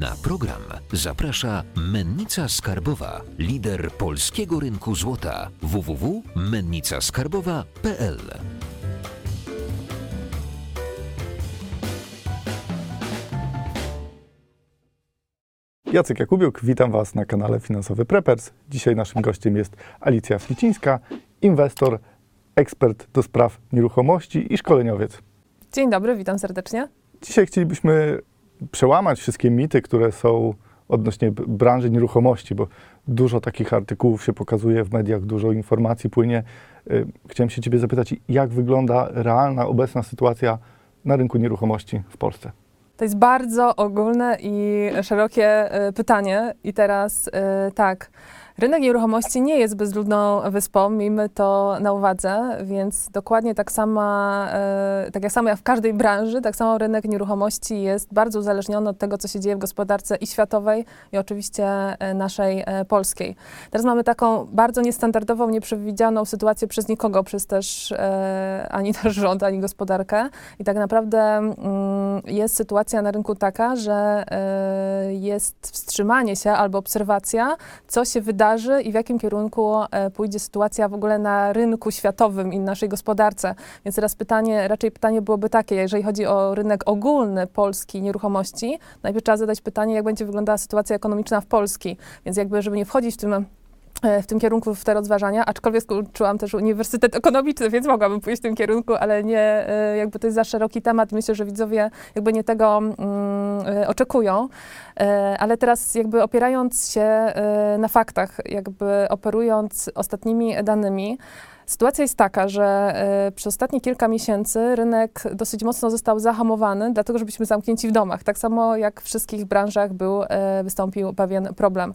Na 0.00 0.14
program 0.22 0.62
zaprasza 0.92 1.62
Mennica 1.76 2.48
Skarbowa, 2.48 3.20
lider 3.38 3.90
polskiego 3.90 4.60
rynku 4.60 4.94
złota 4.94 5.50
www.mennicaskarbowa.pl. 5.62 8.18
Jacek 15.92 16.20
Jakubiuk, 16.20 16.60
witam 16.62 16.90
Was 16.90 17.14
na 17.14 17.24
kanale 17.24 17.60
Finansowy 17.60 18.04
Preppers. 18.04 18.50
Dzisiaj 18.68 18.96
naszym 18.96 19.22
gościem 19.22 19.56
jest 19.56 19.76
Alicja 20.00 20.38
Flicińska, 20.38 20.98
inwestor, 21.42 21.98
ekspert 22.56 23.06
do 23.12 23.22
spraw 23.22 23.58
nieruchomości 23.72 24.54
i 24.54 24.58
szkoleniowiec. 24.58 25.18
Dzień 25.72 25.90
dobry, 25.90 26.16
witam 26.16 26.38
serdecznie. 26.38 26.88
Dzisiaj 27.22 27.46
chcielibyśmy 27.46 28.18
przełamać 28.70 29.18
wszystkie 29.20 29.50
mity, 29.50 29.82
które 29.82 30.12
są 30.12 30.54
odnośnie 30.88 31.30
branży 31.32 31.90
nieruchomości, 31.90 32.54
bo 32.54 32.66
dużo 33.08 33.40
takich 33.40 33.72
artykułów 33.72 34.24
się 34.24 34.32
pokazuje 34.32 34.84
w 34.84 34.92
mediach, 34.92 35.20
dużo 35.20 35.52
informacji 35.52 36.10
płynie. 36.10 36.42
Y, 36.90 37.06
Chciałem 37.28 37.50
się 37.50 37.62
Ciebie 37.62 37.78
zapytać, 37.78 38.14
jak 38.28 38.50
wygląda 38.50 39.08
realna, 39.10 39.66
obecna 39.66 40.02
sytuacja 40.02 40.58
na 41.04 41.16
rynku 41.16 41.38
nieruchomości 41.38 42.02
w 42.08 42.16
Polsce? 42.16 42.52
To 42.96 43.04
jest 43.04 43.16
bardzo 43.16 43.76
ogólne 43.76 44.36
i 44.40 44.88
szerokie 45.02 45.76
y, 45.88 45.92
pytanie. 45.92 46.54
I 46.64 46.72
teraz 46.72 47.28
y, 47.28 47.30
tak. 47.74 48.10
Rynek 48.58 48.80
nieruchomości 48.82 49.42
nie 49.42 49.58
jest 49.58 49.76
bezludną 49.76 50.50
wyspą, 50.50 50.90
miejmy 50.90 51.28
to 51.28 51.76
na 51.80 51.92
uwadze, 51.92 52.58
więc 52.62 53.10
dokładnie 53.10 53.54
tak 53.54 53.72
samo, 53.72 54.02
y, 55.06 55.10
tak 55.10 55.22
jak 55.22 55.32
samo 55.32 55.48
jak 55.48 55.58
w 55.58 55.62
każdej 55.62 55.94
branży, 55.94 56.40
tak 56.40 56.56
samo 56.56 56.78
rynek 56.78 57.04
nieruchomości 57.04 57.82
jest 57.82 58.14
bardzo 58.14 58.38
uzależniony 58.38 58.90
od 58.90 58.98
tego, 58.98 59.18
co 59.18 59.28
się 59.28 59.40
dzieje 59.40 59.56
w 59.56 59.58
gospodarce 59.58 60.16
i 60.16 60.26
światowej, 60.26 60.84
i 61.12 61.18
oczywiście 61.18 61.66
y, 62.10 62.14
naszej 62.14 62.60
y, 62.60 62.84
polskiej. 62.84 63.36
Teraz 63.70 63.84
mamy 63.84 64.04
taką 64.04 64.46
bardzo 64.52 64.80
niestandardową, 64.80 65.50
nieprzewidzianą 65.50 66.24
sytuację 66.24 66.68
przez 66.68 66.88
nikogo, 66.88 67.24
przez 67.24 67.46
też 67.46 67.92
e, 67.92 68.66
ani 68.70 68.92
nasz 69.04 69.14
rząd, 69.14 69.42
ani 69.42 69.60
gospodarkę. 69.60 70.28
I 70.58 70.64
tak 70.64 70.76
naprawdę 70.76 71.20
mm, 71.20 71.56
jest 72.26 72.56
sytuacja 72.56 73.02
na 73.02 73.10
rynku 73.10 73.34
taka, 73.34 73.76
że 73.76 74.24
e, 74.30 75.14
jest 75.14 75.56
wstrzymanie 75.72 76.36
się 76.36 76.50
albo 76.50 76.78
obserwacja, 76.78 77.56
co 77.88 78.04
się 78.04 78.20
wydarzy 78.20 78.47
i 78.82 78.90
w 78.92 78.94
jakim 78.94 79.18
kierunku 79.18 79.74
e, 79.90 80.10
pójdzie 80.10 80.38
sytuacja 80.38 80.88
w 80.88 80.94
ogóle 80.94 81.18
na 81.18 81.52
rynku 81.52 81.90
światowym 81.90 82.52
i 82.52 82.58
naszej 82.58 82.88
gospodarce. 82.88 83.54
Więc 83.84 83.96
teraz 83.96 84.14
pytanie, 84.14 84.68
raczej 84.68 84.90
pytanie 84.90 85.22
byłoby 85.22 85.50
takie, 85.50 85.74
jeżeli 85.74 86.02
chodzi 86.02 86.26
o 86.26 86.54
rynek 86.54 86.82
ogólny 86.86 87.46
polski 87.46 88.02
nieruchomości, 88.02 88.78
najpierw 89.02 89.24
trzeba 89.24 89.36
zadać 89.36 89.60
pytanie, 89.60 89.94
jak 89.94 90.04
będzie 90.04 90.24
wyglądała 90.24 90.58
sytuacja 90.58 90.96
ekonomiczna 90.96 91.40
w 91.40 91.46
Polski. 91.46 91.96
Więc 92.24 92.36
jakby, 92.36 92.62
żeby 92.62 92.76
nie 92.76 92.84
wchodzić 92.84 93.14
w 93.14 93.18
tym 93.18 93.44
w 94.22 94.26
tym 94.26 94.40
kierunku 94.40 94.74
w 94.74 94.84
te 94.84 94.94
rozważania, 94.94 95.44
aczkolwiek 95.46 95.82
skończyłam 95.82 96.38
też 96.38 96.54
Uniwersytet 96.54 97.16
Ekonomiczny, 97.16 97.70
więc 97.70 97.86
mogłabym 97.86 98.20
pójść 98.20 98.40
w 98.40 98.42
tym 98.42 98.54
kierunku, 98.54 98.94
ale 98.94 99.24
nie, 99.24 99.68
e, 99.68 99.96
jakby 99.96 100.18
to 100.18 100.26
jest 100.26 100.34
za 100.34 100.44
szeroki 100.44 100.82
temat. 100.82 101.12
Myślę, 101.12 101.34
że 101.34 101.44
widzowie 101.44 101.90
jakby 102.14 102.32
nie 102.32 102.44
tego 102.44 102.78
mm, 102.78 102.96
e, 103.66 103.88
oczekują. 103.88 104.48
E, 105.00 105.36
Ale 105.38 105.56
teraz 105.56 105.94
jakby 105.94 106.22
opierając 106.22 106.90
się 106.90 107.00
e, 107.00 107.76
na 107.78 107.88
faktach, 107.88 108.36
jakby 108.44 109.06
operując 109.08 109.90
ostatnimi 109.94 110.54
danymi, 110.64 111.18
Sytuacja 111.68 112.02
jest 112.02 112.16
taka, 112.16 112.48
że 112.48 112.64
e, 112.64 113.32
przez 113.32 113.46
ostatnie 113.46 113.80
kilka 113.80 114.08
miesięcy 114.08 114.76
rynek 114.76 115.22
dosyć 115.34 115.64
mocno 115.64 115.90
został 115.90 116.18
zahamowany, 116.18 116.92
dlatego 116.92 117.18
że 117.18 117.24
byliśmy 117.24 117.46
zamknięci 117.46 117.88
w 117.88 117.92
domach. 117.92 118.24
Tak 118.24 118.38
samo 118.38 118.76
jak 118.76 119.00
w 119.00 119.04
wszystkich 119.04 119.44
branżach 119.44 119.92
był, 119.92 120.22
e, 120.22 120.62
wystąpił 120.64 121.14
pewien 121.14 121.54
problem. 121.54 121.94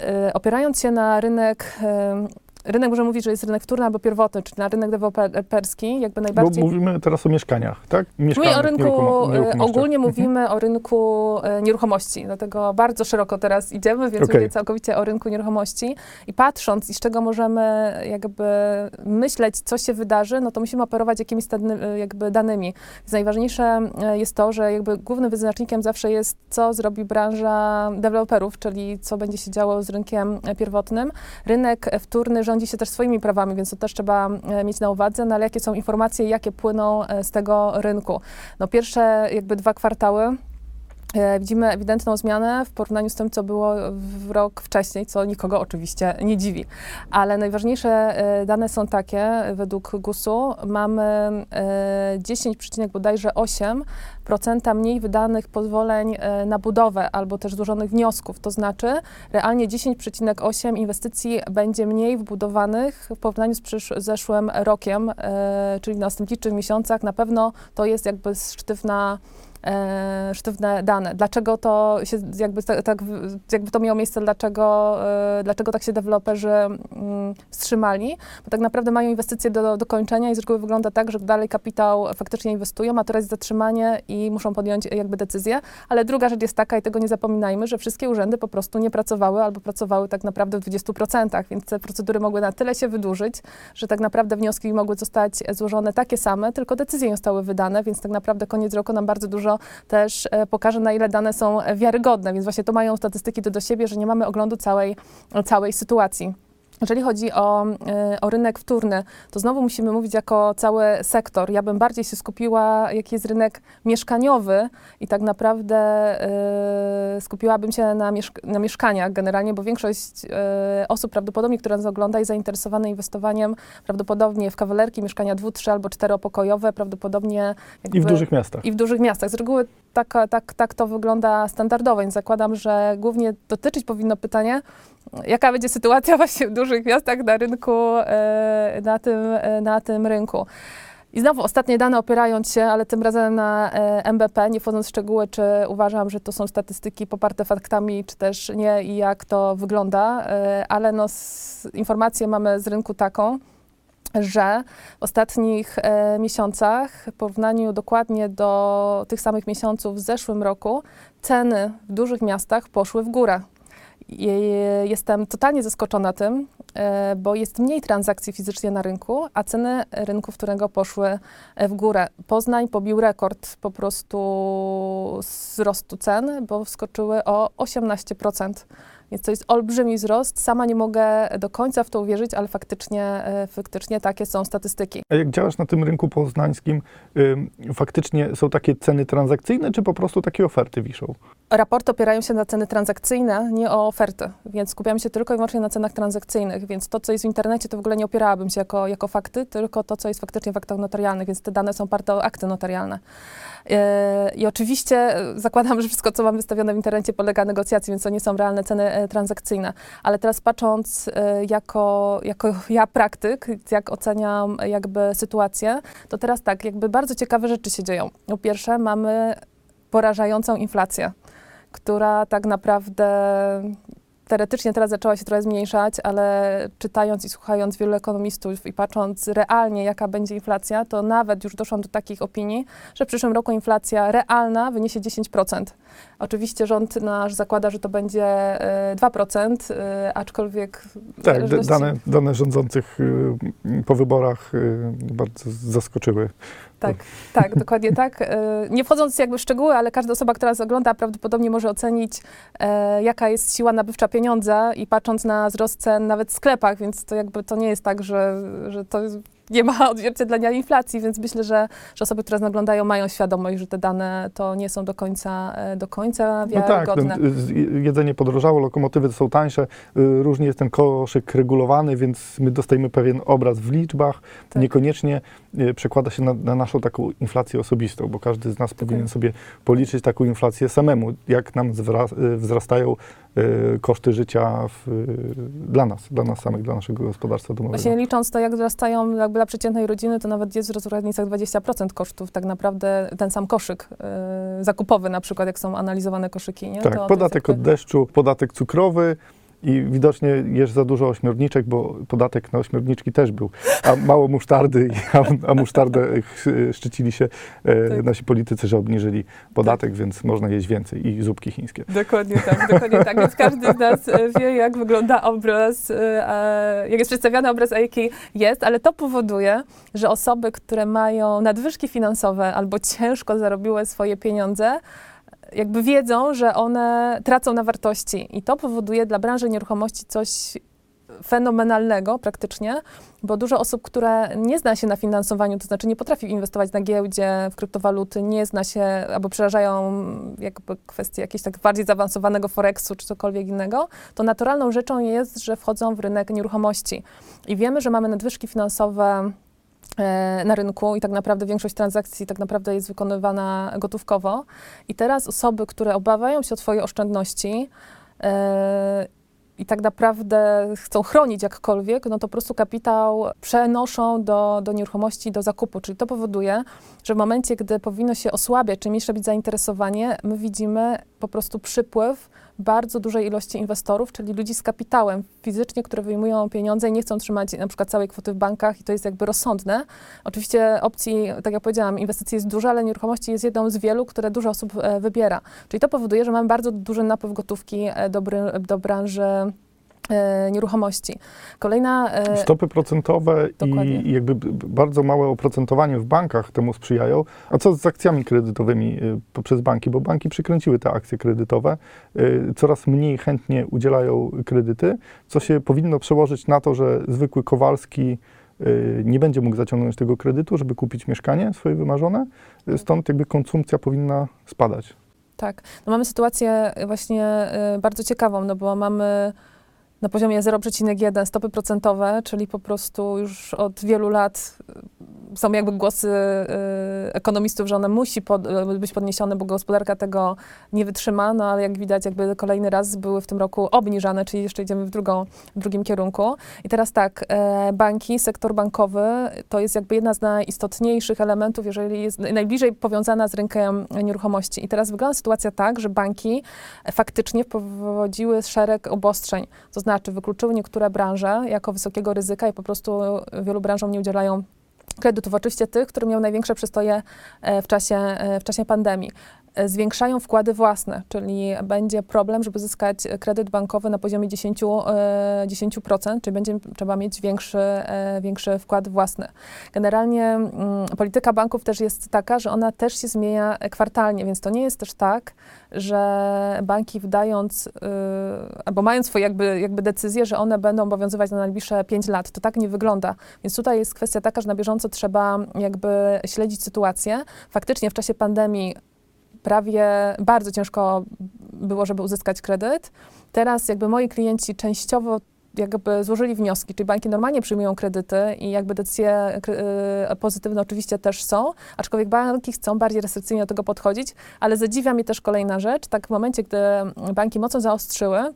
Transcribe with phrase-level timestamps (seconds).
[0.00, 2.26] E, Opierając się na rynek, e,
[2.64, 6.24] rynek możemy mówić, że jest rynek wtórny albo pierwotny, czyli na rynek deweloperski, jakby Bo
[6.24, 6.64] najbardziej...
[6.64, 8.06] mówimy teraz o mieszkaniach, tak?
[8.18, 9.60] Mówię o Mieszkalnych rynku, nieruchomo- e, nieruchomościach.
[9.76, 10.02] ogólnie Mhm.
[10.02, 14.36] mówimy o rynku e, nieruchomości, dlatego bardzo szeroko teraz idziemy, więc Okej.
[14.36, 18.44] mówię całkowicie o rynku nieruchomości i patrząc i z czego możemy jakby
[19.06, 22.74] myśleć, co się wydarzy, no to musimy operować jakimiś e, jakby danymi.
[23.00, 28.58] Więc najważniejsze e, jest to, że jakby głównym wyznacznikiem zawsze jest, co zrobi branża deweloperów,
[28.58, 31.10] czyli co będzie się działo z rynkiem e, pierwotnym.
[31.46, 34.90] Rynek e, wtórny rządzi się też swoimi prawami, więc to też trzeba e, mieć na
[34.90, 38.20] uwadze, no ale jakie są informacje, jakie płyną e, z tego rynku.
[38.58, 40.36] No pierwsze jakby dwa kwartały
[41.40, 46.14] widzimy ewidentną zmianę w porównaniu z tym, co było w rok wcześniej, co nikogo oczywiście
[46.22, 46.64] nie dziwi.
[47.10, 51.02] Ale najważniejsze e, dane są takie, według GUS-u mamy
[51.52, 52.58] e, 10,
[52.92, 53.84] bodajże 8
[54.24, 58.40] procenta mniej wydanych pozwoleń e, na budowę albo też złożonych wniosków.
[58.40, 58.94] To znaczy
[59.32, 66.54] realnie 10,8 inwestycji będzie mniej wbudowanych w porównaniu z zeszłym rokiem, e, czyli w następnych
[66.54, 67.02] miesiącach.
[67.02, 69.18] Na pewno to jest jakby sztywna
[69.64, 71.14] e, sztywne dane.
[71.14, 73.02] Dlaczego to się jakby tak,
[73.52, 74.96] jakby to miało miejsce, dlaczego,
[75.38, 78.16] e, dlaczego tak się deweloperzy mm, wstrzymali?
[78.44, 81.48] Bo tak naprawdę mają inwestycje do, do kończenia i z reguły wygląda tak, że dalej
[81.48, 85.60] kapitał faktycznie inwestują, a teraz jest zatrzymanie i muszą podjąć jakby decyzję.
[85.88, 88.90] Ale druga rzecz jest taka, i tego nie zapominajmy, że wszystkie urzędy po prostu nie
[88.90, 93.42] pracowały albo pracowały tak naprawdę w 20%, więc te procedury mogły na tyle się wydłużyć,
[93.74, 98.00] że tak naprawdę wnioski mogły zostać złożone takie same, tylko decyzje nie zostały wydane, więc
[98.00, 99.49] tak naprawdę koniec roku nam bardzo dużo
[99.88, 103.60] też e, pokaże, na ile dane są wiarygodne, więc właśnie to mają statystyki do, do
[103.60, 104.96] siebie, że nie mamy oglądu całej,
[105.44, 106.34] całej sytuacji.
[106.80, 111.50] Jeżeli chodzi o, e, o rynek wtórny, to znowu musimy mówić jako cały sektor.
[111.50, 114.68] Ja bym bardziej się skupiła, jaki jest rynek mieszkaniowy
[115.00, 115.76] i tak naprawdę
[117.16, 121.86] e, skupiłabym się na, mieszk- na mieszkaniach generalnie, bo większość e, osób prawdopodobnie, która nas
[121.86, 127.54] ogląda, jest zainteresowana inwestowaniem prawdopodobnie w kawalerki, mieszkania dwu, trzy albo czteropokojowe, prawdopodobnie
[127.84, 128.64] jakby, I w dużych miastach.
[128.64, 129.30] i w dużych miastach.
[129.30, 134.62] Z reguły tak, tak, tak to wygląda standardowo, więc zakładam, że głównie dotyczyć powinno pytanie,
[135.26, 140.06] jaka będzie sytuacja właśnie w dużych miastach na rynku, e, na tym, e, na tym
[140.06, 140.46] rynku.
[141.12, 144.88] I znowu ostatnie dane opierając się, ale tym razem na e, MBP, nie wchodząc w
[144.88, 149.56] szczegóły, czy uważam, że to są statystyki poparte faktami, czy też nie i jak to
[149.56, 150.26] wygląda,
[150.68, 151.06] ale no,
[151.74, 153.38] informację mamy z rynku taką,
[154.14, 154.64] że
[155.00, 160.82] w ostatnich e, miesiącach, w porównaniu dokładnie do tych samych miesiąców w zeszłym roku,
[161.22, 163.40] ceny w dużych miastach poszły w górę.
[164.84, 170.32] Jestem totalnie zaskoczona tym, e, bo jest mniej transakcji fizycznie na rynku, a ceny rynku
[170.32, 171.18] wtórnego poszły
[171.56, 172.06] e, w górę.
[172.26, 174.18] Poznań pobił rekord po prostu
[175.20, 178.52] wzrostu cen, bo wskoczyły o 18%.
[179.10, 180.40] Więc to jest olbrzymi wzrost.
[180.40, 185.02] Sama nie mogę do końca w to uwierzyć, ale faktycznie, e, faktycznie takie są statystyki.
[185.08, 186.82] A jak działasz na tym rynku poznańskim,
[187.74, 191.14] faktycznie są takie ceny transakcyjne, czy po prostu takie oferty wiszą?
[191.50, 195.60] Raporty opierają się na ceny transakcyjne, nie o oferty, więc skupiamy się tylko i wyłącznie
[195.60, 198.60] na cenach transakcyjnych, więc to, co jest w internecie, to w ogóle nie opierałabym się
[198.60, 201.84] jako, jako fakty, tylko to, co jest faktycznie w aktach notarialnych, więc te dane są
[201.84, 202.98] oparte o akty notarialne.
[203.70, 203.76] Yy,
[204.34, 208.08] I oczywiście e, zakładam, że wszystko, co mam wystawione w internecie, podlega negocjacji, więc to
[208.08, 209.72] nie są realne ceny e, transakcyjne.
[210.02, 216.64] Ale teraz patrząc e, jako, jako ja praktyk, jak oceniam jakby sytuację, to teraz tak,
[216.64, 218.10] jakby bardzo ciekawe rzeczy się dzieją.
[218.26, 219.34] Po pierwsze, mamy
[219.90, 221.12] porażającą inflację
[221.72, 223.06] która tak naprawdę
[224.30, 229.84] teoretycznie teraz zaczęła się trochę zmniejszać, ale czytając i słuchając wielu ekonomistów i patrząc realnie,
[229.84, 232.64] jaka będzie inflacja, to nawet już doszłam do takich opinii,
[232.94, 235.64] że w przyszłym roku inflacja realna wyniesie 10%.
[236.18, 240.82] Oczywiście rząd nasz zakłada, że to będzie e, 2%, e, aczkolwiek
[241.18, 246.28] w Tak, zależności- dane, dane rządzących y, po wyborach y, bardzo zaskoczyły.
[246.80, 246.96] Tak,
[247.32, 248.22] tak, dokładnie tak.
[248.22, 252.20] E, Nie wchodząc jakby w szczegóły, ale każda osoba, która nas ogląda, prawdopodobnie może ocenić,
[252.60, 257.04] e, jaka jest siła nabywcza pieniądza i patrząc na wzrost cen nawet w sklepach, więc
[257.04, 259.00] to jakby to nie jest tak, że, że to
[259.50, 263.66] nie ma odzwierciedlenia inflacji, więc myślę, że, że osoby, które nas oglądają, mają świadomość, że
[263.66, 267.14] te dane to nie są do końca, e, do końca No tak, wiarygodne.
[267.16, 267.50] ten, y, z-
[267.84, 269.62] jedzenie podrożało, lokomotywy są tańsze,
[269.96, 274.62] y, różnie jest ten koszyk regulowany, więc my dostajemy pewien obraz w liczbach, Tak.
[274.62, 275.20] niekoniecznie
[275.58, 279.32] y, przekłada się na, na naszą taką inflację osobistą, bo każdy z nas powinien sobie
[279.64, 282.96] policzyć taką inflację samemu, jak nam y, wzrastają y,
[283.80, 285.06] koszty życia w, y,
[285.72, 287.82] dla nas, dla nas samych, dla naszego gospodarstwa domowego.
[287.82, 291.26] Właśnie licząc to, jak wzrastają jakby dla przeciętnej rodziny, to nawet jest wzrost w granicach
[291.28, 292.30] 20% kosztów.
[292.30, 296.70] Tak naprawdę ten sam koszyk e, zakupowy na przykład, jak są analizowane koszyki.
[296.70, 296.82] Nie?
[296.82, 299.16] Tak, to, podatek jakby- od deszczu, podatek cukrowy
[299.62, 303.50] i widocznie jesz za dużo ośmiorniczek, bo podatek na ośmiorniczki też był.
[303.82, 306.06] A mało musztardy, a, a musztardę
[306.72, 307.28] szczycili się
[307.64, 308.04] e, Tak.
[308.04, 309.24] nasi politycy, że obniżyli
[309.54, 311.84] podatek, więc można jeść więcej i zupki chińskie.
[311.88, 313.20] Dokładnie tak, dokładnie tak.
[313.20, 317.78] Więc każdy z nas e, wie, jak wygląda obraz, e, jak jest przedstawiany obraz, a
[317.78, 319.62] jaki jest, ale to powoduje,
[319.94, 324.80] że osoby, które mają nadwyżki finansowe albo ciężko zarobiły swoje pieniądze,
[325.52, 328.36] jakby wiedzą, że one tracą na wartości.
[328.36, 330.54] I to powoduje dla branży nieruchomości coś
[331.26, 332.82] fenomenalnego praktycznie,
[333.22, 336.80] bo dużo osób, które nie zna się na finansowaniu, to znaczy nie potrafi inwestować na
[336.80, 338.82] giełdzie, w kryptowaluty, nie zna się
[339.14, 340.04] albo przerażają
[340.38, 345.56] jakby kwestie jakiegoś tak bardziej zaawansowanego foreksu czy cokolwiek innego, to naturalną rzeczą jest, że
[345.56, 347.02] wchodzą w rynek nieruchomości.
[347.46, 349.32] I wiemy, że mamy nadwyżki finansowe
[350.44, 354.44] na rynku i tak naprawdę większość transakcji tak naprawdę jest wykonywana gotówkowo.
[354.88, 357.70] I teraz osoby, które obawiają się o swoje oszczędności
[358.22, 359.06] e,
[359.58, 365.32] i tak naprawdę chcą chronić jakkolwiek, no to po prostu kapitał przenoszą do, do nieruchomości,
[365.32, 365.80] do zakupu.
[365.80, 366.62] Czyli to powoduje,
[367.04, 371.58] że w momencie, gdy powinno się osłabiać, czy mniejsze być zainteresowanie, my widzimy po prostu
[371.58, 372.30] przypływ
[372.60, 377.18] bardzo dużej ilości inwestorów, czyli ludzi z kapitałem fizycznie, które wyjmują pieniądze i nie chcą
[377.18, 379.84] trzymać na przykład całej kwoty w bankach i to jest jakby rozsądne.
[380.24, 384.30] Oczywiście opcji, tak jak powiedziałam, inwestycji jest dużo, ale nieruchomości jest jedną z wielu, które
[384.30, 385.40] dużo osób e, wybiera.
[385.68, 388.22] Czyli to powoduje, że mamy bardzo duży napływ gotówki e, do,
[388.60, 389.22] do branży
[390.52, 391.18] nieruchomości.
[391.58, 392.12] Kolejna...
[392.12, 394.02] e, Stopy procentowe Dokładnie.
[394.02, 397.24] i jakby bardzo małe oprocentowanie w bankach temu sprzyjają.
[397.50, 399.90] A co z akcjami kredytowymi y, poprzez banki?
[399.90, 401.76] Bo banki przykręciły te akcje kredytowe,
[402.56, 408.18] coraz mniej chętnie udzielają kredyty, co się powinno przełożyć na to, że zwykły Kowalski
[409.04, 412.26] nie będzie mógł zaciągnąć tego kredytu, żeby kupić mieszkanie swoje wymarzone.
[412.76, 414.96] Stąd jakby konsumpcja powinna spadać.
[415.36, 415.62] Tak.
[415.86, 417.48] No mamy sytuację właśnie
[417.82, 419.32] bardzo ciekawą, no bo mamy
[420.02, 424.58] na poziomie 0,1 stopy procentowe, czyli po prostu już od wielu lat
[425.32, 429.96] y, są jakby głosy y, ekonomistów, że one musi pod, y, być podniesione, bo gospodarka
[429.96, 430.36] tego
[430.72, 434.42] nie wytrzyma, no ale jak widać jakby kolejny raz były w tym roku obniżane, czyli
[434.42, 435.24] jeszcze idziemy w, drugą,
[435.56, 436.34] w drugim kierunku.
[436.64, 439.06] I teraz tak, e, banki, sektor bankowy
[439.48, 444.64] to jest jakby jedna z najistotniejszych elementów, jeżeli jest najbliżej powiązana z rynkiem nieruchomości.
[444.64, 446.42] I teraz wygląda sytuacja tak, że banki
[446.92, 453.00] faktycznie wprowadziły szereg obostrzeń, to znaczy wykluczyły niektóre branże jako wysokiego ryzyka i po prostu
[453.42, 454.42] wielu branżom nie udzielają
[455.00, 455.34] kredytów.
[455.34, 457.02] Oczywiście tych, które miały największe przystoje
[457.42, 459.10] e, w czasie, e, w czasie pandemii.
[459.54, 465.46] E, zwiększają wkłady własne, czyli będzie problem, żeby uzyskać kredyt bankowy na poziomie 10, e,
[465.46, 469.28] 10% czyli będzie trzeba mieć większy, e, większy wkład własny.
[469.72, 470.50] Generalnie mm,
[470.98, 474.80] polityka banków też jest taka, że ona też się zmienia kwartalnie, więc to nie jest
[474.80, 475.32] też tak,
[475.72, 477.70] że banki wydając y,
[478.64, 482.30] albo mając swoje jakby, jakby decyzje, że one będą obowiązywać na najbliższe 5 lat.
[482.30, 483.14] To tak nie wygląda.
[483.44, 487.24] Więc tutaj jest kwestia taka, że na bieżąco trzeba jakby śledzić sytuację.
[487.50, 488.76] Faktycznie w czasie pandemii
[489.42, 489.86] prawie
[490.18, 491.04] bardzo ciężko
[491.52, 492.90] było, żeby uzyskać kredyt.
[493.32, 495.18] Teraz jakby moi klienci częściowo
[495.58, 499.40] jakby złożyli wnioski, czyli banki normalnie przyjmują kredyty i jakby decyzje
[500.12, 504.94] y, pozytywne oczywiście też są, aczkolwiek banki chcą bardziej restrykcyjnie do tego podchodzić, ale zadziwia
[504.94, 506.56] mnie też kolejna rzecz, tak w momencie, gdy
[507.14, 508.34] banki mocno zaostrzyły,